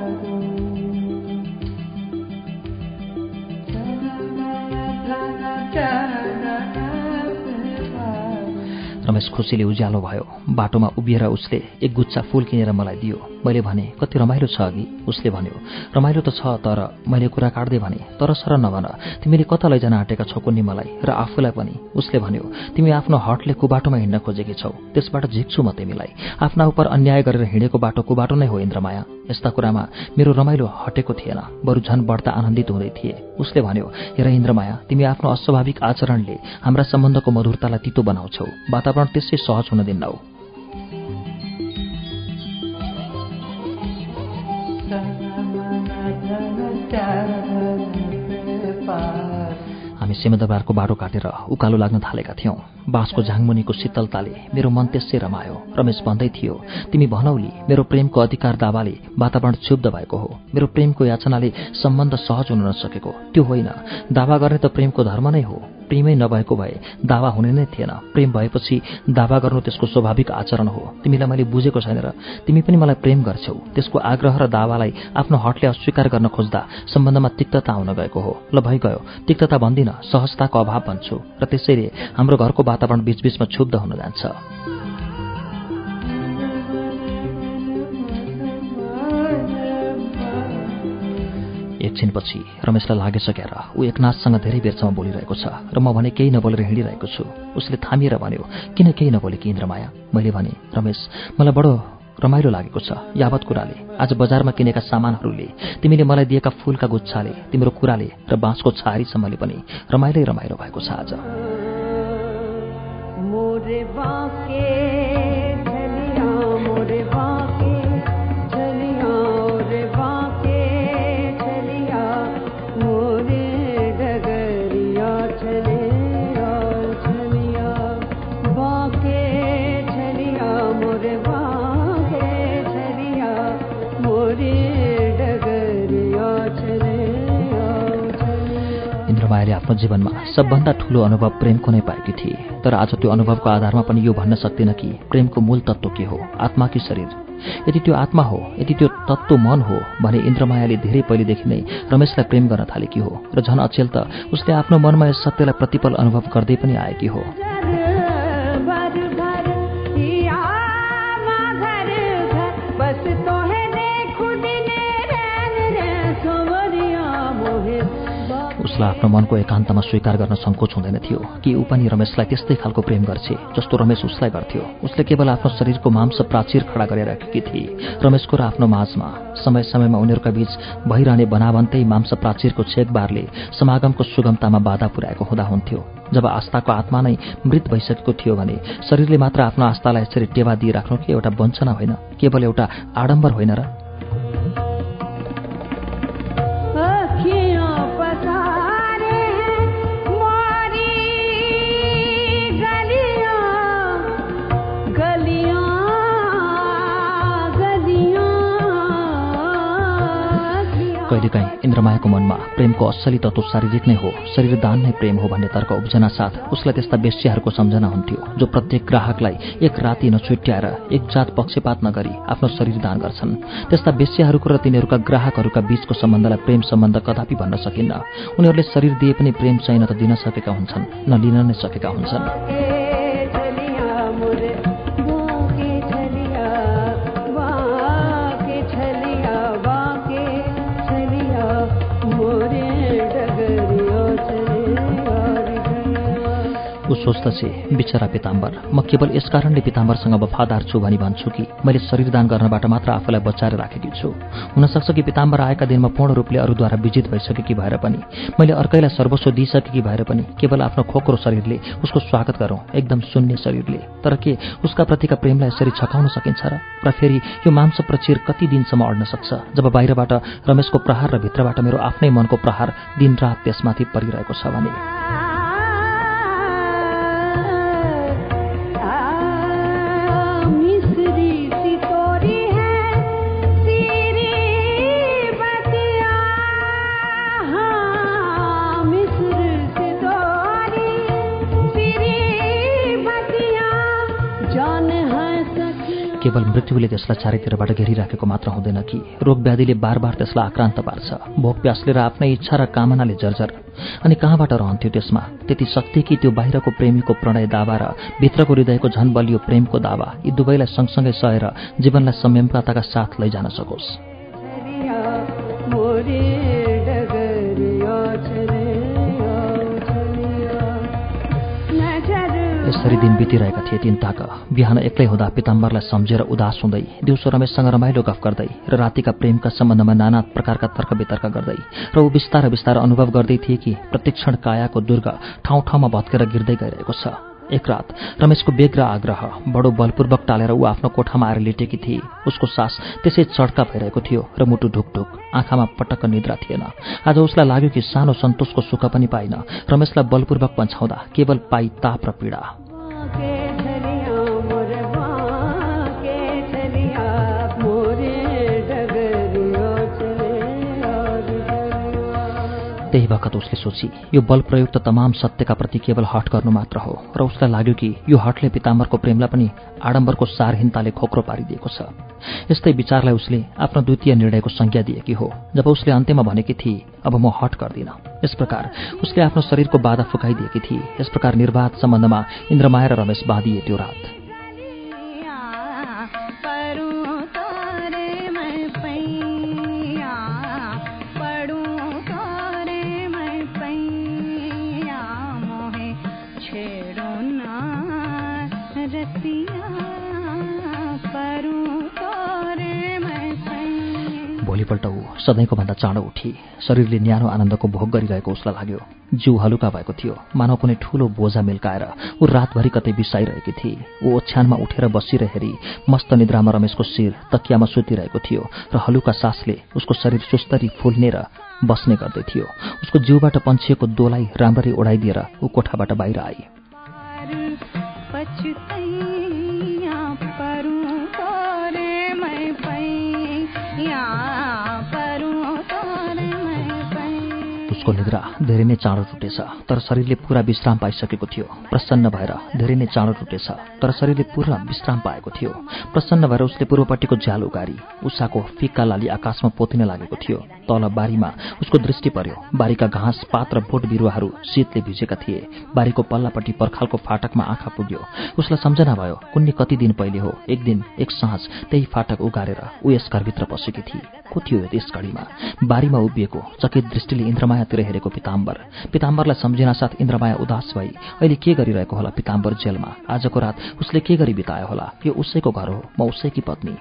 रमेश 9.02 9.28
खुसीले 9.34 9.64
उज्यालो 9.64 10.00
भयो। 10.00 10.24
बाटोमा 10.54 10.88
उभिएर 10.98 11.24
उसले 11.26 11.58
एक 11.82 11.92
गुच्छा 11.94 12.20
फूल 12.30 12.44
किनेर 12.44 12.72
मलाई 12.72 12.96
दियो। 12.96 13.18
मैले 13.46 13.60
भने 13.60 13.84
कति 14.00 14.18
रमाइलो 14.18 14.46
छ 14.46 14.60
अघि। 14.62 14.84
उसले 15.08 15.30
भन्यो 15.30 15.56
रमाइलो 15.96 16.20
त 16.22 16.30
छ 16.30 16.62
तर 16.62 16.78
मैले 17.10 17.28
कुरा 17.28 17.48
काट्दै 17.50 17.78
भने 17.78 17.98
तर 18.20 18.32
सर 18.38 18.56
नभन 18.58 18.86
तिमीले 19.22 19.44
कता 19.50 19.68
लैजान 19.68 19.92
आँटेका 19.92 20.24
छौ 20.30 20.40
कुन्नी 20.40 20.62
मलाई 20.62 20.88
र 21.02 21.10
आफूलाई 21.10 21.50
पनि? 21.50 21.74
उसले 21.98 22.18
भन्यो 22.22 22.44
तिमी 22.76 22.90
आफ्नो 22.90 23.16
हटले 23.18 23.52
कुबाटोमा 23.58 23.96
हिँड्न 23.98 24.18
खोजेकी 24.22 24.54
छौ 24.54 24.70
त्यसबाट 24.94 25.26
झिक्छु 25.26 25.62
म 25.62 25.74
तिमीलाई। 25.74 26.38
आफ्ना 26.38 26.62
उप 26.70 26.80
अन्याय 26.86 27.22
गरेर 27.26 27.42
हिँडेको 27.50 27.78
बाटो 27.78 28.02
कुबाटो 28.06 28.34
नै 28.38 28.46
हो 28.46 28.58
इन्द्रमाया। 28.62 29.02
यस्ता 29.30 29.50
कुरामा 29.50 29.82
मेरो 30.18 30.32
रमाइलो 30.32 30.66
हटेको 30.66 31.12
थिएन। 31.14 31.40
बरु 31.64 31.80
झन् 31.80 32.06
बढ्दा 32.06 32.30
आनन्दित 32.30 32.70
हुँदै 32.70 32.90
थिए। 32.96 33.14
उसले 33.40 33.60
भन्यो 33.62 33.86
हेर 34.18 34.26
इन्द्रमाया 34.28 34.74
तिमी 34.88 35.04
आफ्नो 35.04 35.30
अस्वाभाविक 35.30 35.82
आचरणले 35.82 36.36
हाम्रा 36.64 36.84
सम्बन्धको 36.84 37.30
मधुरतालाई 37.30 37.78
तितो 37.84 38.02
बनाउँछौ। 38.02 38.46
वातावरण 38.72 39.06
त्यसै 39.14 39.36
सहज 39.36 39.66
हुन 39.72 39.84
दिन्नौ। 39.84 40.31
सिमदबारको 50.22 50.72
बाटो 50.74 50.94
काटेर 50.94 51.26
उकालो 51.50 51.76
लाग्न 51.76 51.98
थालेका 51.98 52.34
थियौँ। 52.34 52.56
बाँसको 52.88 53.22
झाङमुनिको 53.22 53.72
शीतलताले 53.72 54.34
मेरो 54.54 54.70
मन 54.70 54.86
त्यसै 54.92 55.18
रमायो। 55.18 55.56
रमेश 55.78 55.98
भन्दै 56.06 56.28
थियो 56.28 56.54
तिमी 56.92 57.06
भनौली 57.06 57.50
मेरो 57.68 57.82
प्रेमको 57.90 58.20
अधिकार 58.20 58.56
दावाले 58.56 58.94
वातावरण 59.18 59.54
क्षुब्ध 59.62 59.86
भएको 59.86 60.16
हो। 60.16 60.30
मेरो 60.54 60.66
प्रेमको 60.66 61.04
याचनाले 61.04 61.52
सम्बन्ध 61.82 62.14
सहज 62.16 62.50
हुन 62.50 62.66
नसकेको। 62.68 63.12
त्यो 63.34 63.42
होइन 63.42 63.68
दावा 64.12 64.38
गर्ने 64.38 64.58
त 64.58 64.66
प्रेमको 64.66 65.04
धर्म 65.04 65.28
नै 65.28 65.42
हो। 65.42 65.58
प्रेमै 65.88 66.14
नभएको 66.14 66.54
भए 66.56 66.74
दावा 67.06 67.28
हुने 67.36 67.52
नै 67.52 67.64
थिएन। 67.72 67.90
प्रेम 68.14 68.32
भएपछि 68.32 68.76
दावा 69.10 69.38
गर्नु 69.38 69.60
त्यसको 69.60 69.86
स्वाभाविक 69.86 70.30
आचरण 70.30 70.68
हो। 70.68 70.82
तिमीलाई 71.02 71.28
मैले 71.28 71.44
बुझेको 71.44 71.80
छैन 71.80 71.98
र 71.98 72.12
तिमी 72.46 72.60
पनि 72.62 72.76
मलाई 72.76 72.96
प्रेम 73.04 73.22
गर्छौ। 73.22 73.54
त्यसको 73.74 73.98
आग्रह 73.98 74.36
र 74.36 74.46
दावालाई 74.48 74.92
आफ्नो 75.16 75.36
हटले 75.38 75.66
अस्वीकार 75.68 76.08
गर्न 76.08 76.28
खोज्दा 76.28 76.60
सम्बन्धमा 76.92 77.28
तिक्तता 77.38 77.72
आउन 77.72 77.90
गएको 77.94 78.20
हो। 78.20 78.32
ल 78.54 78.60
भइगयो 78.60 79.00
तिक्तता 79.26 79.56
भन्दिन 79.58 79.90
सहजताको 80.10 80.56
अभाव 80.58 80.82
भन्छु 80.88 81.16
र 81.40 81.44
त्यसैले 81.46 81.86
हाम्रो 82.16 82.36
घरको 82.36 82.62
वातावरण 82.62 83.00
बीचबीचमा 83.04 83.46
क्षुब्ध 83.46 83.74
हुन 83.74 83.92
जान्छ। 83.96 84.81
एकछिनपछि 91.82 92.38
रमेशलाई 92.64 92.98
लागेछ 92.98 93.28
क्यार 93.36 93.52
ऊ 93.76 93.80
एकनाथसँग 93.90 94.36
धेरै 94.38 94.60
बेरसम्म 94.62 94.94
बोलिरहेको 94.94 95.34
छ 95.34 95.44
र 95.74 95.78
म 95.82 95.92
भने 95.92 96.10
केही 96.14 96.30
नबोलेर 96.30 96.62
हिँडिरहेको 96.62 97.06
छु। 97.06 97.24
उसले 97.58 97.76
थामिएर 97.82 98.14
भन्यो 98.22 98.42
किन 98.76 98.86
केही 98.94 99.10
नबोले 99.10 99.36
कि 99.42 99.50
इन्द्रमाया? 99.50 99.88
मैले 100.14 100.30
भने 100.30 100.52
रमेश 100.76 100.98
मलाई 101.40 101.54
बडो 101.58 101.72
रमाइलो 102.22 102.50
लागेको 102.50 102.80
छ 102.80 102.90
यावत 103.18 103.42
कुराले। 103.48 103.76
आज 103.98 104.10
बजारमा 104.14 104.52
किनेका 104.54 104.80
सामानहरूले 104.86 105.48
तिमीले 105.82 106.04
मलाई 106.06 106.24
दिएका 106.30 106.50
फूलका 106.62 106.86
गुच्छाले 106.86 107.32
तिम्रो 107.50 107.70
कुराले 107.74 108.08
र 108.30 108.36
बाँसको 108.38 108.70
छारीसम्मले 108.78 109.36
पनि 109.42 109.56
रमाइलै 109.90 110.22
रमाइलो 110.22 110.54
भएको 110.54 110.80
छ 110.80 110.88
आज। 111.02 111.10
मायाले 117.12 117.81
आफ्नो 139.62 139.74
जीवनमा 139.78 140.10
सबभन्दा 140.34 140.72
ठूलो 140.74 141.00
अनुभव 141.06 141.30
प्रेमको 141.38 141.70
नै 141.70 141.80
पाएकी 141.86 142.12
थिए। 142.18 142.36
तर 142.64 142.74
आज 142.74 142.94
त्यो 142.98 143.10
अनुभवको 143.14 143.48
आधारमा 143.48 143.82
पनि 143.86 144.00
यो 144.02 144.12
भन्न 144.12 144.34
सक्दिन 144.34 144.72
कि 144.74 144.88
प्रेमको 145.10 145.40
मूल 145.40 145.60
तत्त्व 145.62 145.88
के 145.96 146.04
हो? 146.04 146.18
आत्मा 146.18 146.66
कि 146.66 146.80
शरीर? 146.82 147.08
यदि 147.68 147.78
त्यो 147.78 147.94
आत्मा 147.94 148.22
हो 148.22 148.38
यदि 148.58 148.74
त्यो 148.74 148.88
तत्त्व 149.06 149.36
मन 149.38 149.60
हो 149.62 149.78
भने 150.02 150.18
इन्द्रमायाले 150.18 150.76
धेरै 150.82 151.02
पहिलेदेखि 151.06 151.46
नै 151.46 151.60
रमेशलाई 151.94 152.26
प्रेम 152.26 152.48
गर्न 152.50 152.66
थालेकी 152.74 153.00
हो 153.06 153.12
र 153.34 153.38
झन 153.38 153.58
अचेल 153.62 153.88
त 153.94 154.10
उसले 154.34 154.52
आफ्नो 154.58 154.78
मनमा 154.82 155.06
यस 155.06 155.22
सत्यलाई 155.24 155.58
प्रतिपल 155.62 155.94
अनुभव 155.94 156.22
गर्दै 156.34 156.56
पनि 156.58 156.74
आएकी 156.82 157.06
हो। 157.06 157.22
उसलाई 168.82 168.98
आफ्नो 168.98 169.08
मनको 169.14 169.36
एकान्तमा 169.36 169.80
स्वीकार 169.80 170.16
गर्न 170.16 170.34
सङ्कोच 170.34 170.74
हुँदैन 170.76 170.98
थियो। 170.98 171.18
कि 171.38 171.54
ऊ 171.54 171.62
पनि 171.62 171.86
रमेशलाई 171.86 172.26
त्यस्तै 172.26 172.54
खालको 172.58 172.82
प्रेम 172.82 173.02
गर्छे 173.06 173.34
जस्तो 173.54 173.76
रमेश 173.78 174.04
उसलाई 174.04 174.30
गर्थ्यो। 174.30 174.62
उसले 174.82 175.02
केवल 175.06 175.28
आफ्नो 175.28 175.50
शरीरको 175.54 175.90
मांस 175.90 176.18
प्राचीर 176.26 176.62
खडा 176.66 176.86
गरेर 176.90 177.06
राखेकी 177.06 177.40
थिए। 177.46 177.66
रमेशको 178.02 178.34
र 178.36 178.42
आफ्नो 178.42 178.66
माझमा 178.66 179.08
समय 179.38 179.62
समयमा 179.70 179.98
उनीहरूका 179.98 180.30
बीच 180.30 180.50
भइरहने 180.90 181.24
बनावन्तै 181.30 181.84
मांस 181.84 182.10
प्राचीरको 182.18 182.62
छेकबारले 182.62 183.24
समागमको 183.54 184.02
सुगमतामा 184.04 184.58
बाधा 184.58 184.86
पुर्याएको 184.90 185.24
हुँदा 185.30 185.44
हुन्थ्यो। 185.46 185.78
जब 186.12 186.26
आस्थाको 186.26 186.72
आत्मा 186.72 187.00
नै 187.06 187.14
मृत 187.46 187.70
भइसकेको 187.70 188.12
थियो 188.12 188.34
भने 188.34 188.56
शरीरले 188.90 189.18
मात्र 189.22 189.40
आफ्नो 189.46 189.64
आस्थालाई 189.64 190.02
यसरी 190.02 190.26
टेवा 190.34 190.54
दिइराख्नु 190.58 190.96
कि 191.06 191.12
एउटा 191.12 191.30
वञ्चना 191.38 191.72
होइन? 191.78 191.92
केवल 192.18 192.42
एउटा 192.44 192.64
आडम्बर 192.98 193.30
होइन 193.30 193.54
र 193.54 193.81
कहिलेकाहीँ 211.12 211.48
इन्द्रमायाको 211.64 212.08
मनमा 212.08 212.36
प्रेमको 212.56 212.84
असली 212.86 213.18
तत्व 213.20 213.42
शारीरिक 213.52 213.84
नै 213.88 213.96
हो 214.00 214.10
शरीर 214.34 214.56
दान 214.64 214.78
नै 214.80 214.92
प्रेम 215.00 215.16
हो 215.20 215.28
भन्ने 215.28 215.48
तर्क 215.52 215.72
उब्जना 215.72 216.08
साथ 216.08 216.32
उसलाई 216.52 216.72
त्यस्ता 216.72 216.96
बेस्यहरूको 217.04 217.50
सम्झना 217.52 217.88
हुन्थ्यो 217.94 218.18
जो 218.40 218.46
प्रत्येक 218.48 218.82
ग्राहकलाई 218.88 219.36
एक 219.60 219.78
राति 219.84 220.10
नछुट्याएर 220.10 220.66
एक 220.96 221.02
जात 221.12 221.28
पक्षपात 221.36 221.84
नगरी 221.84 222.14
आफ्नो 222.32 222.48
शरीर 222.56 222.76
दान 222.80 222.96
गर्छन्। 223.04 223.32
त्यस्ता 223.70 223.90
बेस्यहरूको 224.00 224.48
र 224.48 224.56
तिनीहरूका 224.64 224.96
ग्राहकहरूका 225.08 225.60
बीचको 225.68 225.94
सम्बन्धलाई 225.94 226.44
प्रेम 226.46 226.60
सम्बन्ध 226.70 226.96
कदापि 227.06 227.34
भन्न 227.36 227.56
सकिन्न। 227.64 227.92
उनीहरूले 228.38 228.64
शरीर 228.72 228.92
दिए 229.00 229.12
पनि 229.12 229.30
प्रेम 229.36 229.56
चाहिँ 229.64 229.80
न 229.80 229.84
त 229.84 229.92
दिन 230.00 230.14
सकेका 230.16 230.52
हुन्छन् 230.52 230.84
न 231.08 231.12
लिन 231.20 231.36
नै 231.46 231.54
सकेका 231.60 231.88
हुन्छन्। 231.88 232.81
सोच्दछे 247.02 247.48
बिचरा 247.74 248.06
पिताम्बर। 248.06 248.50
म 248.74 248.80
केवल 248.82 249.10
यसकारणले 249.16 249.60
पिताम्बरसँग 249.60 250.14
वफादार 250.22 250.62
छु 250.70 250.80
भनी 250.80 250.98
भन्छु 250.98 251.30
कि 251.30 251.42
मैले 251.66 251.78
शरीरदान 251.90 252.26
गर्नबाट 252.28 252.64
मात्र 252.66 252.90
आफूलाई 252.92 253.20
बचाएर 253.20 253.54
राखेकी 253.58 253.90
छु 253.98 254.08
हुनसक्छ 254.54 254.90
कि 254.90 255.02
पिताम्बर 255.02 255.40
आएका 255.40 255.66
दिनमा 255.66 255.88
पूर्ण 255.96 256.14
रूपले 256.14 256.38
अरूद्वारा 256.38 256.76
विजित 256.78 257.10
भइसकेकी 257.10 257.54
भएर 257.54 257.76
पनि। 257.82 257.98
मैले 258.40 258.52
अर्कैलाई 258.52 258.90
सर्वस्व 258.94 259.30
दिइसकेकी 259.30 259.80
भएर 259.82 260.02
पनि 260.04 260.22
केवल 260.40 260.62
आफ्नो 260.62 260.82
खोक्रो 260.92 261.16
शरीरले 261.16 261.56
उसको 261.84 261.98
स्वागत 262.00 262.38
गरौँ 262.38 262.58
एकदम 262.74 263.00
शून्य 263.10 263.36
शरीरले। 263.36 263.78
तर 264.04 264.16
के 264.16 264.36
उसका 264.64 264.84
प्रतिका 264.84 265.16
प्रेमलाई 265.16 265.48
यसरी 265.48 265.70
छकाउन 265.74 266.06
सकिन्छ 266.08 266.42
र? 266.46 266.54
र 266.86 266.90
फेरि 266.90 267.18
यो 267.46 267.50
मांस 267.50 267.80
प्रचिर 267.88 268.20
कति 268.28 268.46
दिनसम्म 268.46 268.84
अड्न 268.84 269.04
सक्छ? 269.04 269.30
जब 269.56 269.66
बाहिरबाट 269.70 270.12
रमेशको 270.48 270.78
प्रहार 270.78 271.10
र 271.10 271.18
भित्रबाट 271.18 271.60
मेरो 271.60 271.78
आफ्नै 271.78 272.10
मनको 272.10 272.36
प्रहार 272.36 272.72
दिनरात 272.98 273.36
त्यसमाथि 273.44 273.84
परिरहेको 273.94 274.34
छ 274.34 274.46
भने। 274.54 275.21
केवल 296.32 296.48
मृत्युले 296.48 296.88
त्यसलाई 296.88 297.20
चारैतिरबाट 297.22 297.70
घेरिराखेको 297.76 298.24
मात्र 298.26 298.48
हुँदैन 298.56 298.80
कि 298.88 298.96
रोग 299.20 299.38
व्याधिले 299.44 299.74
बार 299.76 299.98
बार 300.00 300.14
त्यसलाई 300.16 300.46
आक्रान्त 300.48 300.78
पार्छ। 300.80 301.08
भोक 301.36 301.56
प्यासले 301.60 301.92
र 301.92 301.98
आफ्नै 302.08 302.28
इच्छा 302.32 302.56
र 302.56 302.64
कामनाले 302.72 303.14
जर्जर। 303.20 303.48
अनि 304.04 304.14
कहाँबाट 304.16 304.52
रहन्थ्यो 304.52 304.90
त्यसमा? 304.96 305.20
त्यति 305.44 305.64
शक्ति 305.68 306.00
कि 306.02 306.16
त्यो 306.16 306.30
बाहिरको 306.32 306.70
प्रेमीको 306.72 307.12
प्रणय 307.20 307.46
दावा 307.52 307.76
र 307.76 307.84
भित्रको 308.20 308.52
हृदयको 308.54 308.88
झन 308.88 309.12
बलियो 309.12 309.38
प्रेमको 309.44 309.78
दावा 309.78 310.08
यी 310.24 310.30
दुवैलाई 310.32 310.72
सँगसँगै 310.72 311.12
सहेर 311.12 311.44
जीवनलाई 311.76 312.16
संयमताका 312.16 312.80
साथ 312.80 313.20
लैजान 313.20 313.46
सकोस्। 313.52 313.86
यसरी 322.72 322.96
दिन 322.96 323.16
बितिरहेका 323.16 323.60
थिए 323.68 323.78
तिन 323.78 323.96
ताक। 324.00 324.48
बिहान 324.48 324.78
एक्लै 324.80 325.04
हुँदा 325.04 325.28
पिताम्बरलाई 325.36 325.84
सम्झेर 325.84 326.20
उदास 326.24 326.60
हुँदै 326.64 327.04
दिउँसो 327.04 327.28
रमेशसँग 327.28 327.68
रमाइलो 327.68 328.02
गफ 328.02 328.20
गर्दै 328.24 328.48
र 328.64 328.72
रातिका 328.80 329.12
प्रेमका 329.20 329.50
सम्बन्धमा 329.52 329.92
नाना 329.92 330.20
प्रकारका 330.32 330.66
तर्क 330.72 330.90
वितर्क 330.96 331.24
गर्दै 331.36 331.58
र 331.92 331.96
ऊ 332.00 332.08
बिस्तार 332.08 332.48
बिस्तार 332.48 332.76
अनुभव 332.80 333.12
गर्दै 333.12 333.36
थिए 333.44 333.56
कि 333.60 333.76
प्रतिक्षण 333.92 334.40
कायाको 334.40 334.80
दुर्ग 334.88 335.06
ठाउँ 335.44 335.62
ठाउँमा 335.68 335.88
भत्केर 335.92 336.24
गिर्दै 336.32 336.56
गइरहेको 336.56 336.96
छ। 336.96 337.12
एक 337.52 337.68
रात 337.68 337.86
रमेशको 338.22 338.52
बेग 338.56 338.72
र 338.78 338.80
आग्रह 338.80 339.20
बडो 339.52 339.70
बलपूर्वक 339.76 340.24
टालेर 340.24 340.50
ऊ 340.56 340.64
आफ्नो 340.64 340.88
कोठामा 340.88 341.26
आएर 341.28 341.38
लेटेकी 341.44 341.76
थिए। 341.76 342.00
उसको 342.24 342.46
सास 342.48 343.04
त्यसै 343.04 343.24
चड्का 343.36 343.62
भइरहेको 343.68 344.00
थियो 344.00 344.22
र 344.40 344.48
मुटु 344.48 344.72
ढुकढुक 344.72 345.08
आँखामा 345.36 345.64
पटक्क 345.76 346.04
निद्रा 346.08 346.36
थिएन। 346.40 346.64
आज 347.04 347.18
उसलाई 347.18 347.46
लाग्यो 347.46 347.70
कि 347.76 347.80
सानो 347.84 348.12
सन्तोषको 348.16 348.60
सुख 348.62 348.84
पनि 348.88 349.06
पाइन। 349.12 349.34
रमेशलाई 349.68 350.08
बलपूर्वक 350.08 350.52
पन्छाउँदा 350.56 350.96
केवल 351.12 351.36
पाई 351.52 351.68
ताप 351.84 352.00
र 352.08 352.10
पीडा। 352.16 352.40
que 353.10 353.41
त्यही 362.92 363.06
बखत 363.06 363.36
उसले 363.36 363.56
सोची। 363.56 363.88
यो 364.14 364.20
बल 364.20 364.40
प्रयुक्त 364.44 364.76
तमाम 364.84 365.12
सत्यका 365.16 365.54
प्रति 365.54 365.78
केवल 365.78 366.04
हट 366.04 366.28
गर्नु 366.28 366.50
मात्र 366.52 366.78
हो 366.78 366.92
र 367.16 367.22
उसलाई 367.24 367.50
लाग्यो 367.50 367.74
कि 367.74 367.88
यो 368.08 368.16
हटले 368.18 368.48
पिताम्बरको 368.52 368.96
प्रेमलाई 368.96 369.28
पनि 369.32 369.48
आडम्बरको 369.80 370.24
सारहीनताले 370.28 370.90
खोक्रो 370.92 371.22
पारिदिएको 371.24 371.68
छ। 371.68 371.88
यस्तै 372.52 372.72
विचारलाई 372.72 373.14
उसले 373.14 373.40
आफ्नो 373.58 373.82
द्वितीय 373.82 374.14
निर्णयको 374.14 374.50
संज्ञा 374.52 374.82
दिएकी 374.84 375.12
हो। 375.12 375.32
जब 375.56 375.66
उसले 375.66 375.92
अन्त्यमा 375.92 376.22
भनेकी 376.22 376.54
थिए 376.54 376.84
अब 377.00 377.16
म 377.16 377.32
हट 377.32 377.56
गर्दिन। 377.56 377.90
यस 378.24 378.34
प्रकार 378.36 378.70
उसले 379.02 379.22
आफ्नो 379.24 379.42
शरीरको 379.42 379.78
बाधा 379.80 380.04
फुकाइदिएकी 380.12 380.60
थिए 380.60 381.00
यस 381.00 381.08
प्रकार 381.08 381.34
निर्वाध 381.34 381.80
सम्बन्धमा 381.80 382.24
इन्द्रमाया 382.52 382.86
र 382.86 383.00
रमेश 383.00 383.24
बाँधिए 383.26 383.60
त्यो 383.66 383.76
रात। 383.76 384.21
भोलिपल्ट 404.62 404.86
ऊ 404.86 405.18
सधैँको 405.18 405.56
भन्दा 405.56 405.74
चाँडो 405.74 406.00
उठी। 406.00 406.34
शरीरले 406.62 406.98
न्यानो 407.00 407.26
आनन्दको 407.26 407.68
भोग 407.68 407.90
गरिरहेको 407.90 408.30
उसलाई 408.30 408.54
लाग्यो। 408.54 408.78
जिउ 409.14 409.36
हलुका 409.36 409.68
भएको 409.74 409.92
थियो। 409.92 410.14
मानव 410.36 410.56
कुनै 410.56 410.74
ठूलो 410.78 411.08
बोझा 411.18 411.42
मिल्काएर 411.42 411.84
ऊ 412.22 412.26
रातभरि 412.26 412.68
कतै 412.70 412.92
बिसाइरहेकी 412.94 413.52
थिए 413.52 414.06
ऊ 414.06 414.16
ओछ्यानमा 414.16 414.56
उठेर 414.62 414.86
बसिरहेरी 414.88 415.52
मस्त 415.90 416.14
निद्रामा 416.14 416.50
रमेशको 416.52 416.84
शिर 416.84 417.12
तकियामा 417.32 417.66
सुतिरहेको 417.66 418.18
थियो 418.18 418.42
र 418.74 418.76
हलुका 418.78 419.12
सासले 419.12 419.56
उसको 419.76 419.94
शरीर 419.94 420.22
सुस्तरी 420.30 420.68
फुल्ने 420.78 421.10
र 421.10 421.26
बस्ने 421.64 421.96
गर्दै 421.96 422.22
थियो। 422.22 422.46
उसको 422.82 422.98
जिउबाट 422.98 423.36
पन्छिएको 423.42 423.86
दोलाई 423.98 424.24
राम्ररी 424.36 424.72
ओढाइदिएर 424.72 425.18
ऊ 425.42 425.48
कोठाबाट 425.48 425.92
बाहिर 425.92 426.18
आई। 426.18 426.51
उसको 437.82 437.92
निद्रा 437.92 438.46
धेरै 438.46 438.64
नै 438.64 438.74
चाँडो 438.78 439.02
टुटेछ 439.10 439.66
तर 439.66 439.78
शरीरले 439.82 440.14
पुरा 440.22 440.40
विश्राम 440.46 440.76
पाइसकेको 440.78 441.26
थियो। 441.26 441.46
प्रसन्न 441.66 442.14
भएर 442.14 442.32
धेरै 442.54 442.74
नै 442.78 442.86
चाँडो 442.86 443.12
टुटेछ 443.18 443.46
तर 443.82 443.90
शरीरले 443.90 444.24
पुरा 444.30 444.56
विश्राम 444.70 444.98
पाएको 445.02 445.30
थियो। 445.34 445.50
प्रसन्न 445.90 446.22
भएर 446.30 446.42
उसले 446.46 446.64
पूर्वपट्टिको 446.70 447.16
झ्याल 447.18 447.42
उगारी 447.42 447.76
उषाको 448.06 448.40
फिक्का 448.54 448.84
लाली 448.86 449.08
आकाशमा 449.18 449.50
पोतिन 449.58 449.82
लागेको 449.82 450.16
थियो। 450.22 450.38
तल 450.62 450.86
बारीमा 450.94 451.30
उसको 451.58 451.78
दृष्टि 451.82 452.10
पर्यो। 452.14 452.36
बारीका 452.54 452.86
घाँस 452.86 453.24
पात 453.32 453.54
र 453.54 453.66
बोट 453.66 453.82
बिरुवाहरू 453.90 454.30
शीतले 454.46 454.82
भिजेका 454.86 455.16
थिए। 455.18 455.42
बारीको 455.74 456.02
पल्लापट्टि 456.06 456.52
पर्खालको 456.54 456.96
फाटकमा 457.02 457.44
आँखा 457.44 457.74
पुग्यो। 457.74 458.00
उसलाई 458.38 458.62
सम्झना 458.62 458.94
भयो 458.94 459.20
कुन्नी 459.34 459.58
कति 459.58 459.76
दिन 459.76 459.92
पहिले 459.98 460.18
हो? 460.22 460.32
एक 460.48 460.62
दिन 460.62 460.84
एक 461.02 461.10
साँझ 461.10 461.40
त्यही 461.70 461.84
फाटक 461.90 462.20
उगारेर 462.22 462.62
ऊ 462.86 462.90
यस 462.90 463.10
घरभित्र 463.12 463.44
पसेकी 463.50 463.82
थिए 463.82 464.21
को 464.32 464.40
थियो 464.40 464.60
त्यस 464.66 464.90
घडीमा। 464.94 465.24
बारीमा 465.64 465.98
उभिएको 465.98 466.40
चकित 466.60 466.84
दृष्टिले 466.84 467.24
इन्द्रमाया 467.24 467.64
तिर 467.64 467.80
हेरेको 467.80 468.08
पिताम्बर। 468.08 468.58
पिताम्बरलाई 468.92 469.42
सम्झिना 469.42 469.72
साथ 469.72 470.00
इन्द्रमाया 470.00 470.34
उदास 470.40 470.72
भई 470.76 470.88
अहिले 471.20 471.36
के 471.36 471.54
गरिरहेको 471.54 471.96
होला 471.96 472.10
पिताम्बर 472.10 472.54
जेलमा? 472.54 472.90
आजको 473.10 473.40
रात 473.40 473.56
उसले 473.80 474.00
के 474.00 474.16
गरी 474.16 474.34
बितायो 474.34 474.66
होला? 474.66 474.92
यो 475.06 475.12
उसैको 475.12 475.50
घर 475.50 475.68
हो 475.68 475.82
म 476.00 476.08
उसैकी 476.08 476.40
पत्नी। 476.40 476.76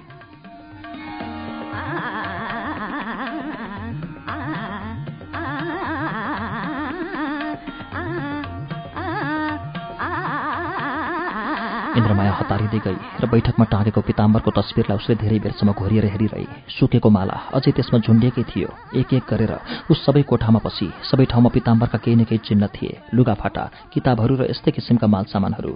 इन्द्रमाया 11.92 12.32
हतारिँदै 12.32 12.80
गई 12.80 12.98
र 13.20 13.26
बैठकमा 13.28 13.64
टाँगेको 13.68 14.00
पिताम्बरको 14.00 14.50
तस्विरलाई 14.56 14.96
उसले 14.96 15.14
धेरै 15.22 15.38
बेरसम्म 15.44 15.72
घोरिएर 15.76 16.06
हेरिरहे। 16.12 16.44
सुकेको 16.72 17.08
माला 17.12 17.36
अझै 17.52 17.72
त्यसमा 17.76 17.98
झुन्डिएकै 18.00 18.44
थियो। 18.48 18.68
एक 18.96 19.12
एक 19.12 19.24
गरेर 19.28 19.52
उस 19.92 19.98
सबै 20.06 20.22
कोठामा 20.24 20.60
पसी। 20.64 20.88
सबै 21.04 21.24
ठाउँमा 21.28 21.50
पिताम्बरका 21.52 21.98
केही 22.00 22.16
न 22.16 22.24
केही 22.24 22.40
चिन्ह 22.48 22.66
थिए। 22.72 22.92
लुगाफाटा 23.12 23.64
किताबहरू 23.92 24.34
र 24.40 24.42
यस्तै 24.48 24.70
किसिमका 24.72 25.06
माल 25.06 25.24
सामानहरू 25.28 25.72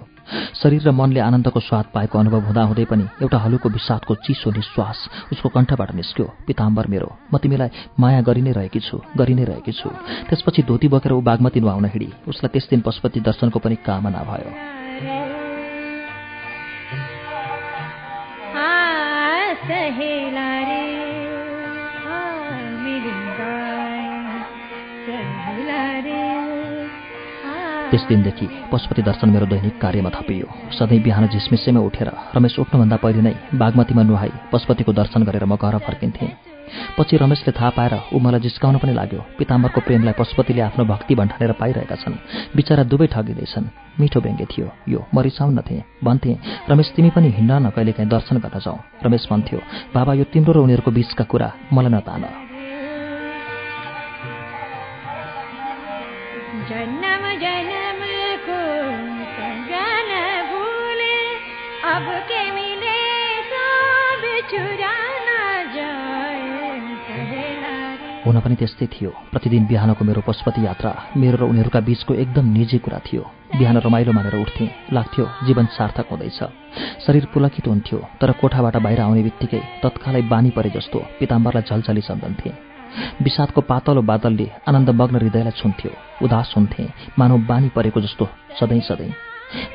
शरीर 0.57 0.81
र 0.87 0.91
मनले 0.91 1.21
आनन्दको 1.21 1.59
स्वाद 1.61 1.85
पाएको 1.93 2.15
अनुभव 2.17 2.41
हुँदाहुँदै 2.49 2.85
पनि 2.89 3.05
एउटा 3.21 3.37
हलुको 3.37 3.69
विषादको 3.69 4.13
चिसो 4.25 4.49
निश्वास 4.57 4.97
उसको 5.33 5.47
कण्ठबाट 5.53 5.93
निस्क्यो। 5.93 6.25
पिताम्बर 6.47 6.87
मेरो 6.89 7.09
म 7.29 7.37
तिमीलाई 7.37 7.69
माया 7.93 8.21
गरि 8.25 8.41
नै 8.41 8.57
रहेकी 8.57 8.81
छु 8.81 8.97
गरि 9.13 9.33
नै 9.37 9.45
रहेकी 9.53 9.71
छु। 9.71 9.89
त्यसपछि 10.33 10.61
धोती 10.65 10.87
बोकेर 10.89 11.13
ऊ 11.13 11.21
बागमती 11.21 11.59
नुहाउन 11.61 11.85
हिँडी। 11.93 12.09
उसलाई 12.27 12.49
त्यस 12.53 12.65
दिन 12.73 12.81
पशुपति 12.81 13.19
दर्शनको 13.21 13.59
पनि 13.61 13.75
कामना 13.85 14.21
भयो। 14.25 15.26
त्यस 19.67 19.95
दिनदेखि 28.07 28.49
पशुपति 28.71 29.01
दर्शन 29.01 29.29
मेरो 29.29 29.45
दैनिक 29.45 29.81
कार्यमा 29.81 30.09
थपियो। 30.09 30.71
सधैँ 30.71 31.03
बिहान 31.03 31.27
झिसमिसेमै 31.27 31.79
उठेर 31.79 32.11
रमेश 32.35 32.59
उठ्नुभन्दा 32.59 32.95
पहिले 32.95 33.21
नै 33.21 33.33
बागमतीमा 33.53 34.03
नुहाई 34.03 34.31
पशुपतिको 34.51 34.93
दर्शन 34.93 35.23
गरेर 35.23 35.45
म 35.45 35.55
घर 35.55 35.77
फर्किन्थेँ। 35.77 36.46
पछि 36.97 37.17
रमेशले 37.17 37.51
थाहा 37.51 37.69
पाएर 37.69 37.93
ऊ 38.13 38.19
मलाई 38.19 38.39
जिस्काउन 38.39 38.77
पनि 38.77 38.93
लाग्यो। 38.93 39.21
पिताम्बरको 39.37 39.81
प्रेमलाई 39.81 40.13
पशुपतिले 40.19 40.61
आफ्नो 40.61 40.85
भक्ति 40.85 41.15
भन्ठानेर 41.15 41.51
पाइरहेका 41.51 41.95
छन्। 41.95 42.15
बिचरा 42.55 42.83
दुवै 42.83 43.07
ठगिँदैछन्। 43.07 43.65
मिठो 43.99 44.19
व्यङ्ग्य 44.19 44.45
थियो। 44.45 44.67
यो 44.89 44.99
म 45.13 45.21
थिएँ 45.67 45.83
भन्थेँ 46.03 46.35
रमेश 46.69 46.87
तिमी 46.95 47.09
पनि 47.09 47.29
हिँड्न 47.31 47.53
न 47.65 47.69
कहिले 47.69 47.91
काहीँ 47.91 48.09
दर्शन 48.09 48.37
गर्न 48.37 48.59
जाउँ। 48.59 48.79
रमेश 49.05 49.27
भन्थ्यो 49.31 49.59
बाबा 49.95 50.13
यो 50.13 50.23
तिम्रो 50.23 50.53
र 50.53 50.57
उनीहरूको 50.57 50.91
बिचका 50.91 51.23
कुरा 51.23 51.49
मलाई 51.73 51.91
नतान। 51.91 52.23
हुन 68.27 68.39
पनि 68.43 68.55
त्यस्तै 68.59 68.85
थियो। 68.91 69.11
प्रतिदिन 69.31 69.63
बिहानको 69.71 70.03
मेरो 70.03 70.21
पशुपति 70.27 70.59
यात्रा 70.59 70.91
मेरो 71.15 71.37
र 71.39 71.43
उनीहरूका 71.47 71.79
बीचको 71.79 72.13
एकदम 72.13 72.45
निजी 72.51 72.77
कुरा 72.83 72.99
थियो। 73.07 73.23
बिहान 73.55 73.77
रमाइलो 73.79 74.11
मानेर 74.11 74.35
उठ्थेँ। 74.35 74.67
लाग्थ्यो 74.91 75.25
जीवन 75.47 75.65
सार्थक 75.71 76.07
हुँदैछ। 76.11 76.39
शरीर 77.07 77.25
पुलकित 77.31 77.67
हुन्थ्यो 77.67 77.99
तर 78.19 78.31
कोठाबाट 78.35 78.75
बाहिर 78.83 78.99
आउने 79.01 79.23
बित्तिकै 79.23 79.61
तत्कालै 79.79 80.21
बानी 80.27 80.49
परे 80.51 80.69
जस्तो 80.75 80.99
पिताम्बरलाई 81.19 81.63
झलझली 81.63 82.01
सम्झन्थे 82.03 82.51
विषादको 83.23 83.61
पातलो 83.61 84.01
बादलले 84.01 84.47
आनन्दमग्न 84.67 85.15
हृदयलाई 85.15 85.55
छुन्थ्यो। 85.55 85.91
उदास 86.25 86.53
हुन्थे। 86.57 86.83
मानव 87.19 87.37
बानी 87.47 87.69
परेको 87.69 87.99
जस्तो 88.01 88.25
सधैँ 88.59 88.81
सधैँ। 88.81 89.26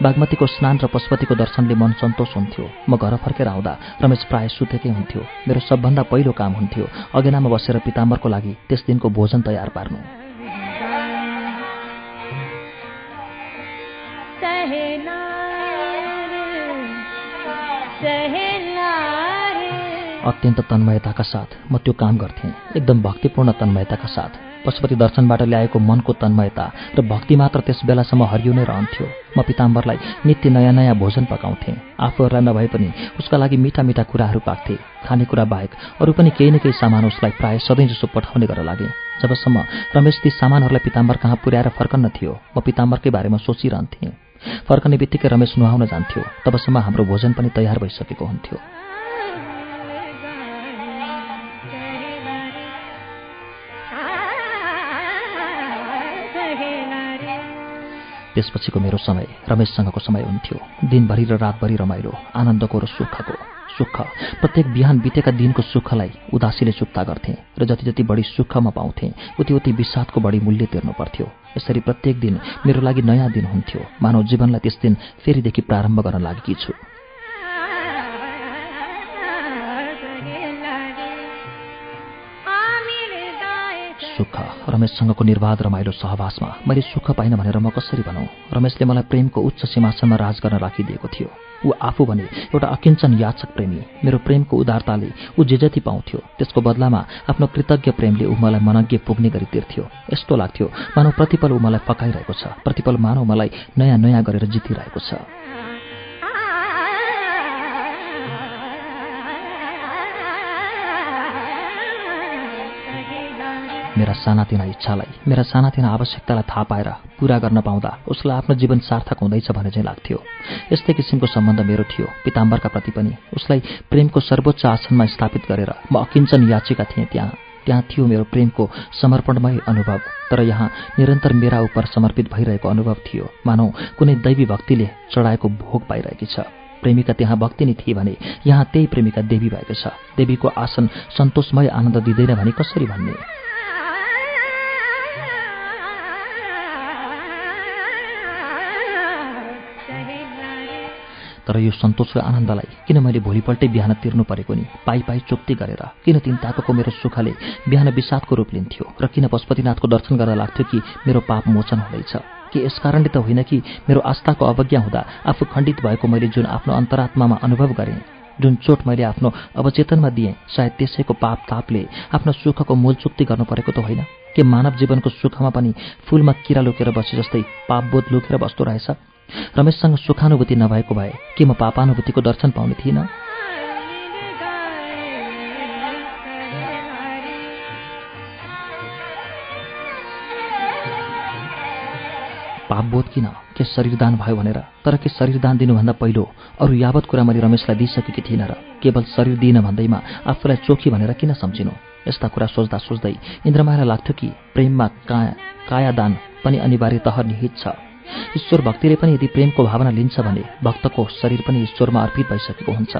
बागमतीको 0.02 0.46
स्नान 0.46 0.78
र 0.78 0.86
पशुपतिको 0.86 1.34
दर्शनले 1.34 1.74
मन 1.74 1.92
सन्तोष 1.92 2.36
हुन्थ्यो। 2.36 2.64
म 2.88 2.96
घर 2.96 3.16
फर्केर 3.16 3.48
आउँदा 3.48 3.72
रमेश 4.02 4.24
प्राय 4.28 4.48
सुतेकै 4.48 4.88
हुन्थ्यो। 4.88 5.22
मेरो 5.48 5.60
सबभन्दा 5.60 6.02
पहिलो 6.02 6.32
काम 6.32 6.52
हुन्थ्यो। 6.52 6.84
अगेनामा 7.14 7.48
बसेर 7.48 7.78
पिताम्बरको 7.78 8.28
लागि 8.28 8.52
त्यस 8.68 8.84
दिनको 8.86 9.08
भोजन 9.08 9.40
तयार 9.40 9.68
पार्नु। 9.68 9.98
अत्यन्त 20.28 20.60
तन्मयताका 20.60 21.24
साथ 21.24 21.72
म 21.72 21.78
त्यो 21.78 21.92
काम 21.92 22.16
गर्थेँ। 22.16 22.52
एकदम 22.76 23.02
भक्तिपूर्ण 23.02 23.52
तन्मयताका 23.52 24.08
साथ। 24.08 24.51
पशुपति 24.64 24.94
दर्शनबाट 24.94 25.42
ल्याएको 25.42 25.78
मनको 25.78 26.12
तन्मयता 26.22 26.64
र 26.96 27.02
भक्ति 27.02 27.36
मात्र 27.36 27.60
त्यस 27.66 27.80
बेलासम्म 27.86 28.22
हरियो 28.32 28.52
नै 28.52 28.64
रहन्थ्यो। 28.64 29.06
म 29.36 29.42
पिताम्बरलाई 29.42 29.98
नित्य 30.26 30.50
नयाँ 30.50 30.72
नयाँ 30.72 30.96
भोजन 30.96 31.24
पकाउँथेँ। 31.30 31.76
आफूहरूलाई 32.00 32.42
नभए 32.42 32.66
पनि 32.74 32.88
उसका 33.18 33.36
लागि 33.36 33.56
मिठा 33.56 33.82
मिठा 33.82 34.02
कुराहरू 34.10 34.40
पाक्थेँ। 34.46 34.78
खानेकुरा 35.06 35.44
बाहेक 35.44 35.70
अरू 36.00 36.12
पनि 36.12 36.30
केही 36.36 36.50
न 36.50 36.58
केही 36.58 36.72
सामान 36.72 37.04
उसलाई 37.06 37.30
प्राय 37.40 37.58
सधैँ 37.58 37.88
जसो 37.88 38.06
पठाउने 38.14 38.46
गरेर 38.46 38.64
लागे। 38.64 38.88
जबसम्म 39.22 39.56
रमेश 39.96 40.20
ती 40.22 40.30
सामानहरूलाई 40.32 40.84
पिताम्बर 40.84 41.16
कहाँ 41.22 41.36
पुर्याएर 41.44 41.68
फर्कन्न 41.78 42.08
थियो 42.16 42.32
म 42.56 42.60
पिताम्बरकै 42.60 43.10
बारेमा 43.10 43.38
सोचिरहन्थेँ। 43.38 44.12
फर्कने 44.68 44.96
बित्तिकै 44.98 45.28
रमेश 45.28 45.54
नुहाउन 45.58 45.86
जान्थ्यो। 45.86 46.22
तबसम्म 46.44 46.78
हाम्रो 46.78 47.04
भोजन 47.04 47.32
पनि 47.32 47.48
तयार 47.56 47.78
भइसकेको 47.78 48.24
हुन्थ्यो। 48.24 48.81
त्यसपछिको 58.34 58.80
मेरो 58.80 58.98
समय 58.98 59.26
रमेशसँगको 59.48 60.00
समय 60.00 60.22
हुन्थ्यो। 60.22 60.58
दिनभरि 60.84 61.24
र 61.24 61.36
रातभरि 61.36 61.76
रमाइलो 61.76 62.12
आनन्दको 62.34 62.78
र 62.78 62.86
सुखको। 62.86 63.36
सुख। 63.78 64.00
प्रत्येक 64.40 64.72
बिहान 64.72 65.00
बितेका 65.00 65.30
दिनको 65.30 65.62
सुखलाई 65.62 66.10
उदासीले 66.32 66.72
चुक्ता 66.72 67.02
गर्थे 67.04 67.32
र 67.58 67.64
जति 67.64 67.84
जति 67.86 68.02
बढी 68.02 68.22
सुखमा 68.22 68.70
पाउँथे 68.70 69.12
उति 69.40 69.54
उति 69.54 69.72
विषादको 69.72 70.20
बढी 70.20 70.40
मूल्य 70.40 70.66
तिर्नु 70.66 70.92
पर्थ्यो। 70.92 71.26
यसरी 71.56 71.80
प्रत्येक 71.80 72.20
दिन 72.20 72.40
मेरो 72.66 72.80
लागि 72.80 73.02
नयाँ 73.02 73.30
दिन 73.32 73.44
हुन्थ्यो। 73.44 73.80
मानव 74.02 74.22
जीवनलाई 74.22 74.60
त्यस 74.60 74.78
दिन 74.82 74.94
फेरिदेखि 75.24 75.62
प्रारम्भ 75.62 76.00
गर्न 76.00 76.22
लागेकी 76.22 76.54
छु। 76.54 76.72
रमेशसँगको 84.68 85.24
निर्वाध 85.24 85.62
रमाइलो 85.62 85.92
सहवासमा 85.92 86.48
मैले 86.68 86.80
सुख 86.82 87.10
पाइनँ 87.10 87.36
भनेर 87.36 87.58
म 87.58 87.70
कसरी 87.70 88.02
भनौँ? 88.02 88.26
रमेशले 88.54 88.84
मलाई 88.86 89.02
प्रेमको 89.10 89.40
उच्च 89.40 89.66
सिंहासनमा 89.66 90.16
राज 90.16 90.40
गर्न 90.42 90.58
राखिदिएको 90.58 91.08
थियो। 91.08 91.28
ऊ 91.66 91.70
आफू 91.82 92.04
भने 92.06 92.22
एउटा 92.54 92.66
अकिञ्चन 92.68 93.18
याचक 93.18 93.54
प्रेमी। 93.54 93.80
मेरो 94.04 94.18
प्रेमको 94.18 94.56
उदारताले 94.56 95.10
ऊ 95.38 95.44
जे 95.44 95.56
जति 95.56 95.80
पाउँथ्यो 95.80 96.18
त्यसको 96.38 96.60
बदलामा 96.60 97.00
आफ्नो 97.30 97.46
कृतज्ञ 97.54 97.90
प्रेमले 97.98 98.24
ऊ 98.26 98.34
मलाई 98.38 98.60
मनज्ञ 98.60 98.98
पुग्ने 99.06 99.30
गरी 99.30 99.46
तिर्थ्यो 99.52 99.84
यस्तो 100.12 100.36
लाग्थ्यो 100.36 100.66
मानव 100.96 101.10
प्रतिपल 101.18 101.52
ऊ 101.52 101.58
मलाई 101.58 101.86
पकाइरहेको 101.88 102.32
छ। 102.32 102.42
प्रतिपल 102.62 102.96
मानव 102.96 103.24
मलाई 103.24 103.50
नयाँ 103.78 103.98
नयाँ 103.98 104.22
गरेर 104.22 104.46
जितिरहेको 104.46 105.00
छ। 105.00 105.14
मेरा 113.98 114.12
सानातिना 114.14 114.64
इच्छालाई 114.64 115.28
मेरा 115.28 115.42
सानातिना 115.44 115.88
आवश्यकतालाई 115.88 116.42
थाहा 116.48 116.62
पाएर 116.64 116.88
पूरा 117.20 117.38
गर्न 117.38 117.60
पाउँदा 117.60 117.90
उसलाई 118.08 118.36
आफ्नो 118.36 118.54
जीवन 118.56 118.78
सार्थक 118.88 119.18
हुँदैछ 119.20 119.50
भने 119.52 119.70
चाहिँ 119.70 119.84
लाग्थ्यो। 119.84 120.18
यस्तै 120.72 120.92
किसिमको 120.92 121.26
सम्बन्ध 121.26 121.60
मेरो 121.60 121.84
थियो। 121.84 122.06
पिताम्बरका 122.24 122.68
प्रति 122.72 122.90
पनि 122.96 123.12
उसलाई 123.36 123.60
प्रेमको 123.90 124.20
सर्वोच्च 124.22 124.64
आसनमा 124.66 125.06
स्थापित 125.12 125.42
गरेर 125.48 125.72
म 125.92 126.00
अकिञ्चन 126.00 126.48
याचिका 126.48 126.84
थिएँ 126.84 127.06
त्यहाँ। 127.12 127.36
त्यहाँ 127.66 127.82
थियो 127.90 128.06
मेरो 128.06 128.24
प्रेमको 128.32 128.68
समर्पणमय 129.00 129.58
अनुभव 129.68 130.00
तर 130.30 130.40
यहाँ 130.42 130.70
निरन्तर 130.98 131.32
मेरा 131.32 131.60
उप 131.60 131.76
समर्पित 131.92 132.32
भइरहेको 132.32 132.68
अनुभव 132.68 132.96
थियो। 133.06 133.28
मानौ 133.46 133.66
कुनै 133.98 134.14
दैवी 134.24 134.46
भक्तिले 134.46 134.88
चढाएको 135.12 135.48
भोग 135.60 135.86
पाइरहेकी 135.88 136.26
छ। 136.26 136.48
प्रेमिका 136.82 137.12
त्यहाँ 137.12 137.38
भक्ति 137.38 137.64
नै 137.64 137.74
थिए 137.76 137.94
भने 137.94 138.16
यहाँ 138.46 138.64
त्यही 138.72 138.86
प्रेमिका 138.88 139.22
देवी 139.28 139.48
भएको 139.52 139.74
छ। 139.74 139.94
देवीको 140.16 140.48
आसन 140.48 140.88
सन्तोषमय 141.12 141.68
आनन्द 141.68 142.02
दिँदैन 142.02 142.34
भने 142.34 142.50
कसरी 142.50 142.86
भन्ने? 142.86 143.41
तर 151.46 151.58
यो 151.58 151.70
सन्तोष 151.70 152.16
र 152.16 152.20
आनन्दलाई 152.20 152.68
किन 152.86 152.98
मैले 153.02 153.20
भोलिपल्टै 153.20 153.68
बिहान 153.68 153.92
तिर्नु 154.02 154.24
परेको 154.24 154.54
नि? 154.54 154.64
पाइ 154.86 155.00
पाइ 155.08 155.18
चुक्ति 155.28 155.54
गरेर 155.54 155.82
किन 156.04 156.18
तिनताको 156.18 156.72
मेरो 156.72 156.90
सुखले 157.02 157.32
बिहान 157.68 157.88
विषादको 157.90 158.34
रूप 158.34 158.54
लिन्थ्यो? 158.54 158.84
र 159.02 159.06
किन 159.06 159.26
पशुपतिनाथको 159.26 159.88
दर्शन 159.88 160.16
गर्न 160.16 160.38
लाग्थ्यो 160.38 160.64
कि 160.70 160.78
मेरो 161.06 161.20
पाप 161.26 161.48
मोचन 161.48 161.78
हुँदैछ? 161.78 162.12
कि 162.52 162.64
यस 162.64 162.78
कारणले 162.78 163.08
त 163.08 163.16
होइन 163.16 163.42
कि 163.42 163.62
मेरो 163.88 164.00
आस्थाको 164.00 164.44
अवज्ञा 164.44 164.80
हुँदा 164.80 165.04
आफू 165.26 165.44
खण्डित 165.52 165.80
भएको 165.82 166.08
मैले 166.08 166.28
जुन 166.28 166.46
आफ्नो 166.46 166.74
अन्तरात्मामा 166.74 167.36
अनुभव 167.42 167.72
गरेँ 167.72 168.00
जुन 168.40 168.54
चोट 168.64 168.86
मैले 168.86 169.02
आफ्नो 169.02 169.32
अवचेतनमा 169.56 170.08
दिएँ 170.08 170.34
सायद 170.48 170.72
त्यसैको 170.78 171.14
पाप 171.14 171.38
तापले 171.50 171.86
आफ्नो 172.14 172.32
सुखको 172.32 172.74
मूल 172.74 172.94
चुक्ति 172.94 173.24
गर्नु 173.24 173.44
परेको 173.44 173.72
त 173.72 173.78
होइन? 173.78 174.04
के 174.36 174.42
मानव 174.42 174.76
जीवनको 174.78 175.10
सुखमा 175.10 175.50
पनि 175.50 175.74
फुलमा 176.06 176.32
किरा 176.44 176.62
लुकेर 176.62 176.90
बसे 176.90 177.16
जस्तै 177.16 177.42
पापबोध 177.68 178.04
लुकेर 178.12 178.36
बस्दो 178.36 178.64
रहेछ? 178.64 179.11
रमेशसँग 179.58 179.96
सुखानुभूति 179.96 180.56
नभएको 180.56 180.94
भए 180.94 181.12
के 181.38 181.44
म 181.44 181.54
पापानुभूतिको 181.54 182.20
दर्शन 182.20 182.50
पाउने 182.50 182.74
थिइनँ? 182.74 183.08
पापबोध 192.70 193.08
किन? 193.12 193.26
के 193.56 193.64
शरीरदान 193.64 194.16
भयो 194.16 194.36
भनेर? 194.36 194.58
तर 194.84 194.96
के 194.96 195.08
शरीरदान 195.08 195.58
दिनुभन्दा 195.58 195.92
पहिलो 195.92 196.24
अरू 196.60 196.72
यावत 196.72 197.06
कुरा 197.06 197.24
मैले 197.24 197.40
रमेशलाई 197.40 197.76
दिइसकेकी 197.76 198.22
थिइनँ 198.22 198.48
र 198.48 198.52
केवल 198.82 199.02
शरीर 199.04 199.36
दिइन 199.38 199.60
भन्दैमा 199.60 200.00
आफूलाई 200.26 200.56
चोखी 200.66 200.90
भनेर 200.90 201.12
किन 201.12 201.34
सम्झिनु? 201.34 201.70
यस्ता 202.08 202.28
कुरा 202.28 202.46
सोच्दा 202.46 202.78
सोच्दै 202.78 203.14
इन्द्रमायालाई 203.46 203.86
लाग्थ्यो 203.86 204.14
कि 204.18 204.28
प्रेममा 204.54 204.86
काया 205.08 205.34
कायादान 205.68 206.16
पनि 206.44 206.58
अनिवार्य 206.58 206.98
तह 206.98 207.22
निहित 207.22 207.52
छ। 207.60 207.91
ईश्वर 208.36 208.60
भक्तिले 208.60 208.94
पनि 208.96 209.14
यदि 209.14 209.26
प्रेमको 209.34 209.64
भावना 209.64 209.90
लिन्छ 209.90 210.20
भने 210.20 210.44
भक्तको 210.64 211.06
शरीर 211.20 211.40
पनि 211.46 211.62
ईश्वरमा 211.62 212.02
अर्पित 212.02 212.26
भइसकेको 212.30 212.72
हुन्छ। 212.72 212.96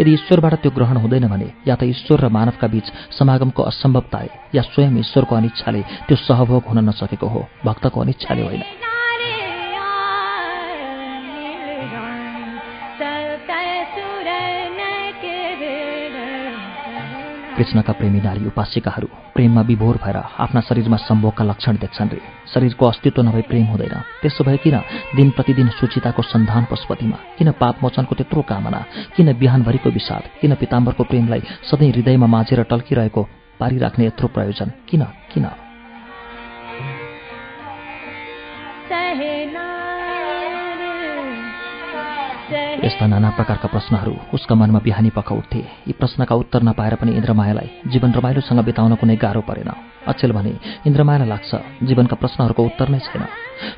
यदि 0.00 0.10
ईश्वरबाट 0.14 0.54
त्यो 0.62 0.70
ग्रहण 0.70 0.96
हुँदैन 0.96 1.26
भने 1.28 1.48
या 1.68 1.74
त 1.76 1.82
ईश्वर 1.84 2.20
र 2.20 2.28
मानवका 2.28 2.66
बीच 2.66 2.86
समागमको 3.18 3.62
असम्भवताले 3.62 4.56
या 4.56 4.62
स्वयं 4.62 4.98
ईश्वरको 4.98 5.34
अनिच्छाले 5.36 5.82
त्यो 6.06 6.16
सहभोग 6.16 6.62
हुन 6.68 6.78
नसकेको 6.88 7.26
हो 7.26 7.40
भक्तको 7.64 8.00
अनिच्छाले 8.00 8.42
होइन। 8.42 8.62
कृष्णका 17.60 17.92
प्रेमी 17.92 18.20
नारी 18.20 18.46
उपासिकाहरू 18.46 19.08
प्रेममा 19.34 19.60
विभोर 19.60 19.96
भएर 19.96 20.16
आफ्ना 20.16 20.60
शरीरमा 20.60 20.96
सम्भोगका 20.96 21.44
लक्षण 21.44 21.76
देख्छन् 21.76 22.08
रे। 22.08 22.20
शरीरको 22.54 22.86
अस्तित्व 22.86 23.22
नभई 23.22 23.42
प्रेम 23.42 23.64
हुँदैन। 23.64 24.00
त्यसो 24.22 24.44
भए 24.44 24.56
किन 24.56 24.80
दिन 25.16 25.30
प्रतिदिन 25.30 25.68
सुचिताको 25.68 26.22
सन्धान 26.22 26.64
पशुपतिमा? 26.70 27.16
किन 27.38 27.52
पापमोचनको 27.52 28.14
त्यत्रो 28.14 28.42
कामना? 28.42 28.84
किन 29.16 29.38
बिहानभरिको 29.38 29.90
विषाद? 29.90 30.22
किन 30.40 30.54
पिताम्बरको 30.54 31.04
प्रेमलाई 31.04 31.42
सधैँ 31.70 31.92
हृदयमा 31.92 32.26
माझेर 32.26 32.62
टल्किरहेको 32.62 33.28
पारिराख्ने 33.60 34.06
यत्रो 34.06 34.28
प्रयोजन? 34.28 34.72
किन? 34.88 35.04
किन? 35.04 35.46
यस्ता 42.90 43.06
नाना 43.06 43.30
प्रकारका 43.38 43.68
प्रश्नहरू 43.70 44.34
उसका 44.34 44.54
मनमा 44.58 44.82
बिहानी 44.82 45.10
पख 45.14 45.30
उठ्थे। 45.30 45.62
यी 45.86 45.92
प्रश्नका 45.94 46.34
उत्तर 46.34 46.62
नपाएर 46.66 46.94
पनि 46.98 47.14
इन्द्रमायालाई 47.14 47.68
जीवन 47.86 48.10
रमाइलोसँग 48.18 48.60
बिताउन 48.66 48.94
कुनै 48.98 49.14
गाह्रो 49.14 49.42
परेन। 49.46 49.70
अचेल 50.10 50.32
भने 50.34 50.52
इन्द्रमायालाई 50.90 51.28
लाग्छ 51.28 51.50
जीवनका 51.86 52.16
प्रश्नहरूको 52.18 52.62
उत्तर 52.66 52.88
नै 52.90 52.98
छैन। 52.98 53.22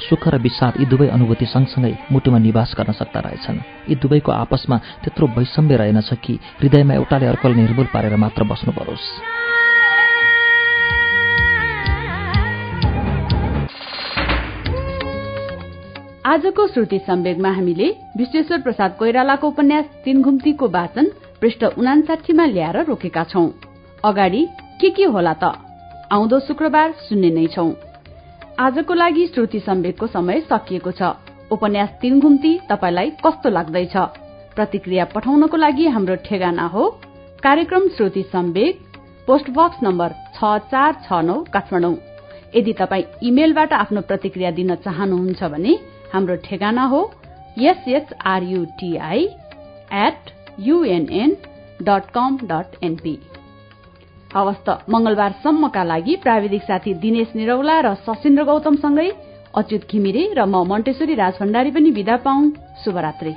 सुख 0.08 0.22
र 0.32 0.40
विषाद 0.40 0.80
यी 0.80 0.86
दुवै 0.88 1.08
अनुभूति 1.12 1.44
सँगसँगै 1.44 1.92
मुटुमा 2.08 2.38
निवास 2.40 2.72
गर्न 2.72 2.92
सक्दा 2.96 3.20
रहेछन्। 3.20 3.60
यी 3.92 3.94
दुवैको 4.00 4.32
आपसमा 4.32 4.76
त्यत्रो 5.04 5.26
वैषम्य 5.36 5.76
रहेनछ 5.76 6.10
कि 6.24 6.40
हृदयमा 6.60 6.94
एउटाले 6.94 7.26
अर्कोलाई 7.26 7.60
निर्मूल 7.60 7.92
पारेर 7.92 8.16
मात्र 8.16 8.48
बस्नु 8.48 8.72
परोस्। 8.72 9.51
आजको 16.32 16.66
श्रुति 16.66 16.98
सम्वेगमा 16.98 17.50
हामीले 17.52 17.86
विश्वेश्वर 18.16 18.60
प्रसाद 18.60 18.94
कोइरालाको 18.98 19.48
उपन्यास 19.48 19.84
तीन 20.04 20.22
घुम्तीको 20.22 20.68
वाचन 20.68 21.06
पृष्ठ 21.40 21.64
उनासाठीमा 21.64 22.44
ल्याएर 22.46 22.76
रोकेका 22.84 23.24
छौं। 23.24 23.48
अगाडि 24.04 24.40
के 24.80 24.90
के 24.90 25.04
होला 25.04 25.34
त? 25.42 25.52
आउँदो 26.12 26.38
शुक्रबार 26.40 26.92
सुन्ने 27.08 27.30
नै 27.30 27.46
छौं। 27.46 27.72
आजको 28.58 28.94
लागि 28.94 29.26
श्रुति 29.26 29.60
सम्वेकको 29.60 30.06
समय 30.06 30.40
सकिएको 30.48 30.90
छ। 30.90 31.12
उपन्यास 31.52 31.90
तीन 32.00 32.20
घुम्ती 32.20 32.58
तपाईलाई 32.70 33.10
कस्तो 33.26 33.50
लाग्दैछ? 33.50 33.96
प्रतिक्रिया 34.56 35.04
पठाउनको 35.12 35.56
लागि 35.56 35.86
हाम्रो 35.88 36.16
ठेगाना 36.24 36.66
हो 36.72 36.88
कार्यक्रम 37.44 37.88
श्रुति 37.96 38.22
सम्वेक 38.32 38.80
पोस्ट 39.26 39.50
बक्स 39.50 39.84
नम्बर 39.84 40.16
छ 40.36 40.56
चार 40.72 40.92
छ 41.04 41.24
नौ 41.28 41.40
काठमाडौँ। 41.52 41.96
यदि 42.56 42.72
तपाईँ 42.72 43.10
इमेलबाट 43.22 43.72
आफ्नो 43.84 44.00
प्रतिक्रिया 44.08 44.50
दिन 44.50 44.74
चाहनुहुन्छ 44.80 45.44
भने 45.44 45.91
हाम्रो 46.12 46.36
ठेगाना 46.44 46.84
हो 46.92 47.00
S H R U T I 47.70 49.24
at 50.06 50.30
UNN 50.60 51.36
dot 51.82 52.10
com 52.14 52.38
dot 52.44 52.82
NP 52.84 53.18
हवस् 54.34 54.64
त 54.66 54.76
मंगलबारसम्मका 54.88 55.84
लागि 55.84 56.16
प्राविधिक 56.22 56.62
साथी 56.62 56.94
दिनेश 57.04 57.32
निरौला 57.36 57.80
र 57.86 57.94
सशिन्द्र 58.06 58.44
गौतमसँगै 58.44 59.08
अच्युत 59.60 59.82
घिमिरे 59.90 60.22
र 60.38 60.44
म 60.44 60.64
मण्टेश्वरी 60.72 61.14
राजभण्डारी 61.14 61.70
पनि 61.70 61.90
विदा 61.98 62.16
पाउँ 62.26 62.50
शुभरात्री। 62.84 63.34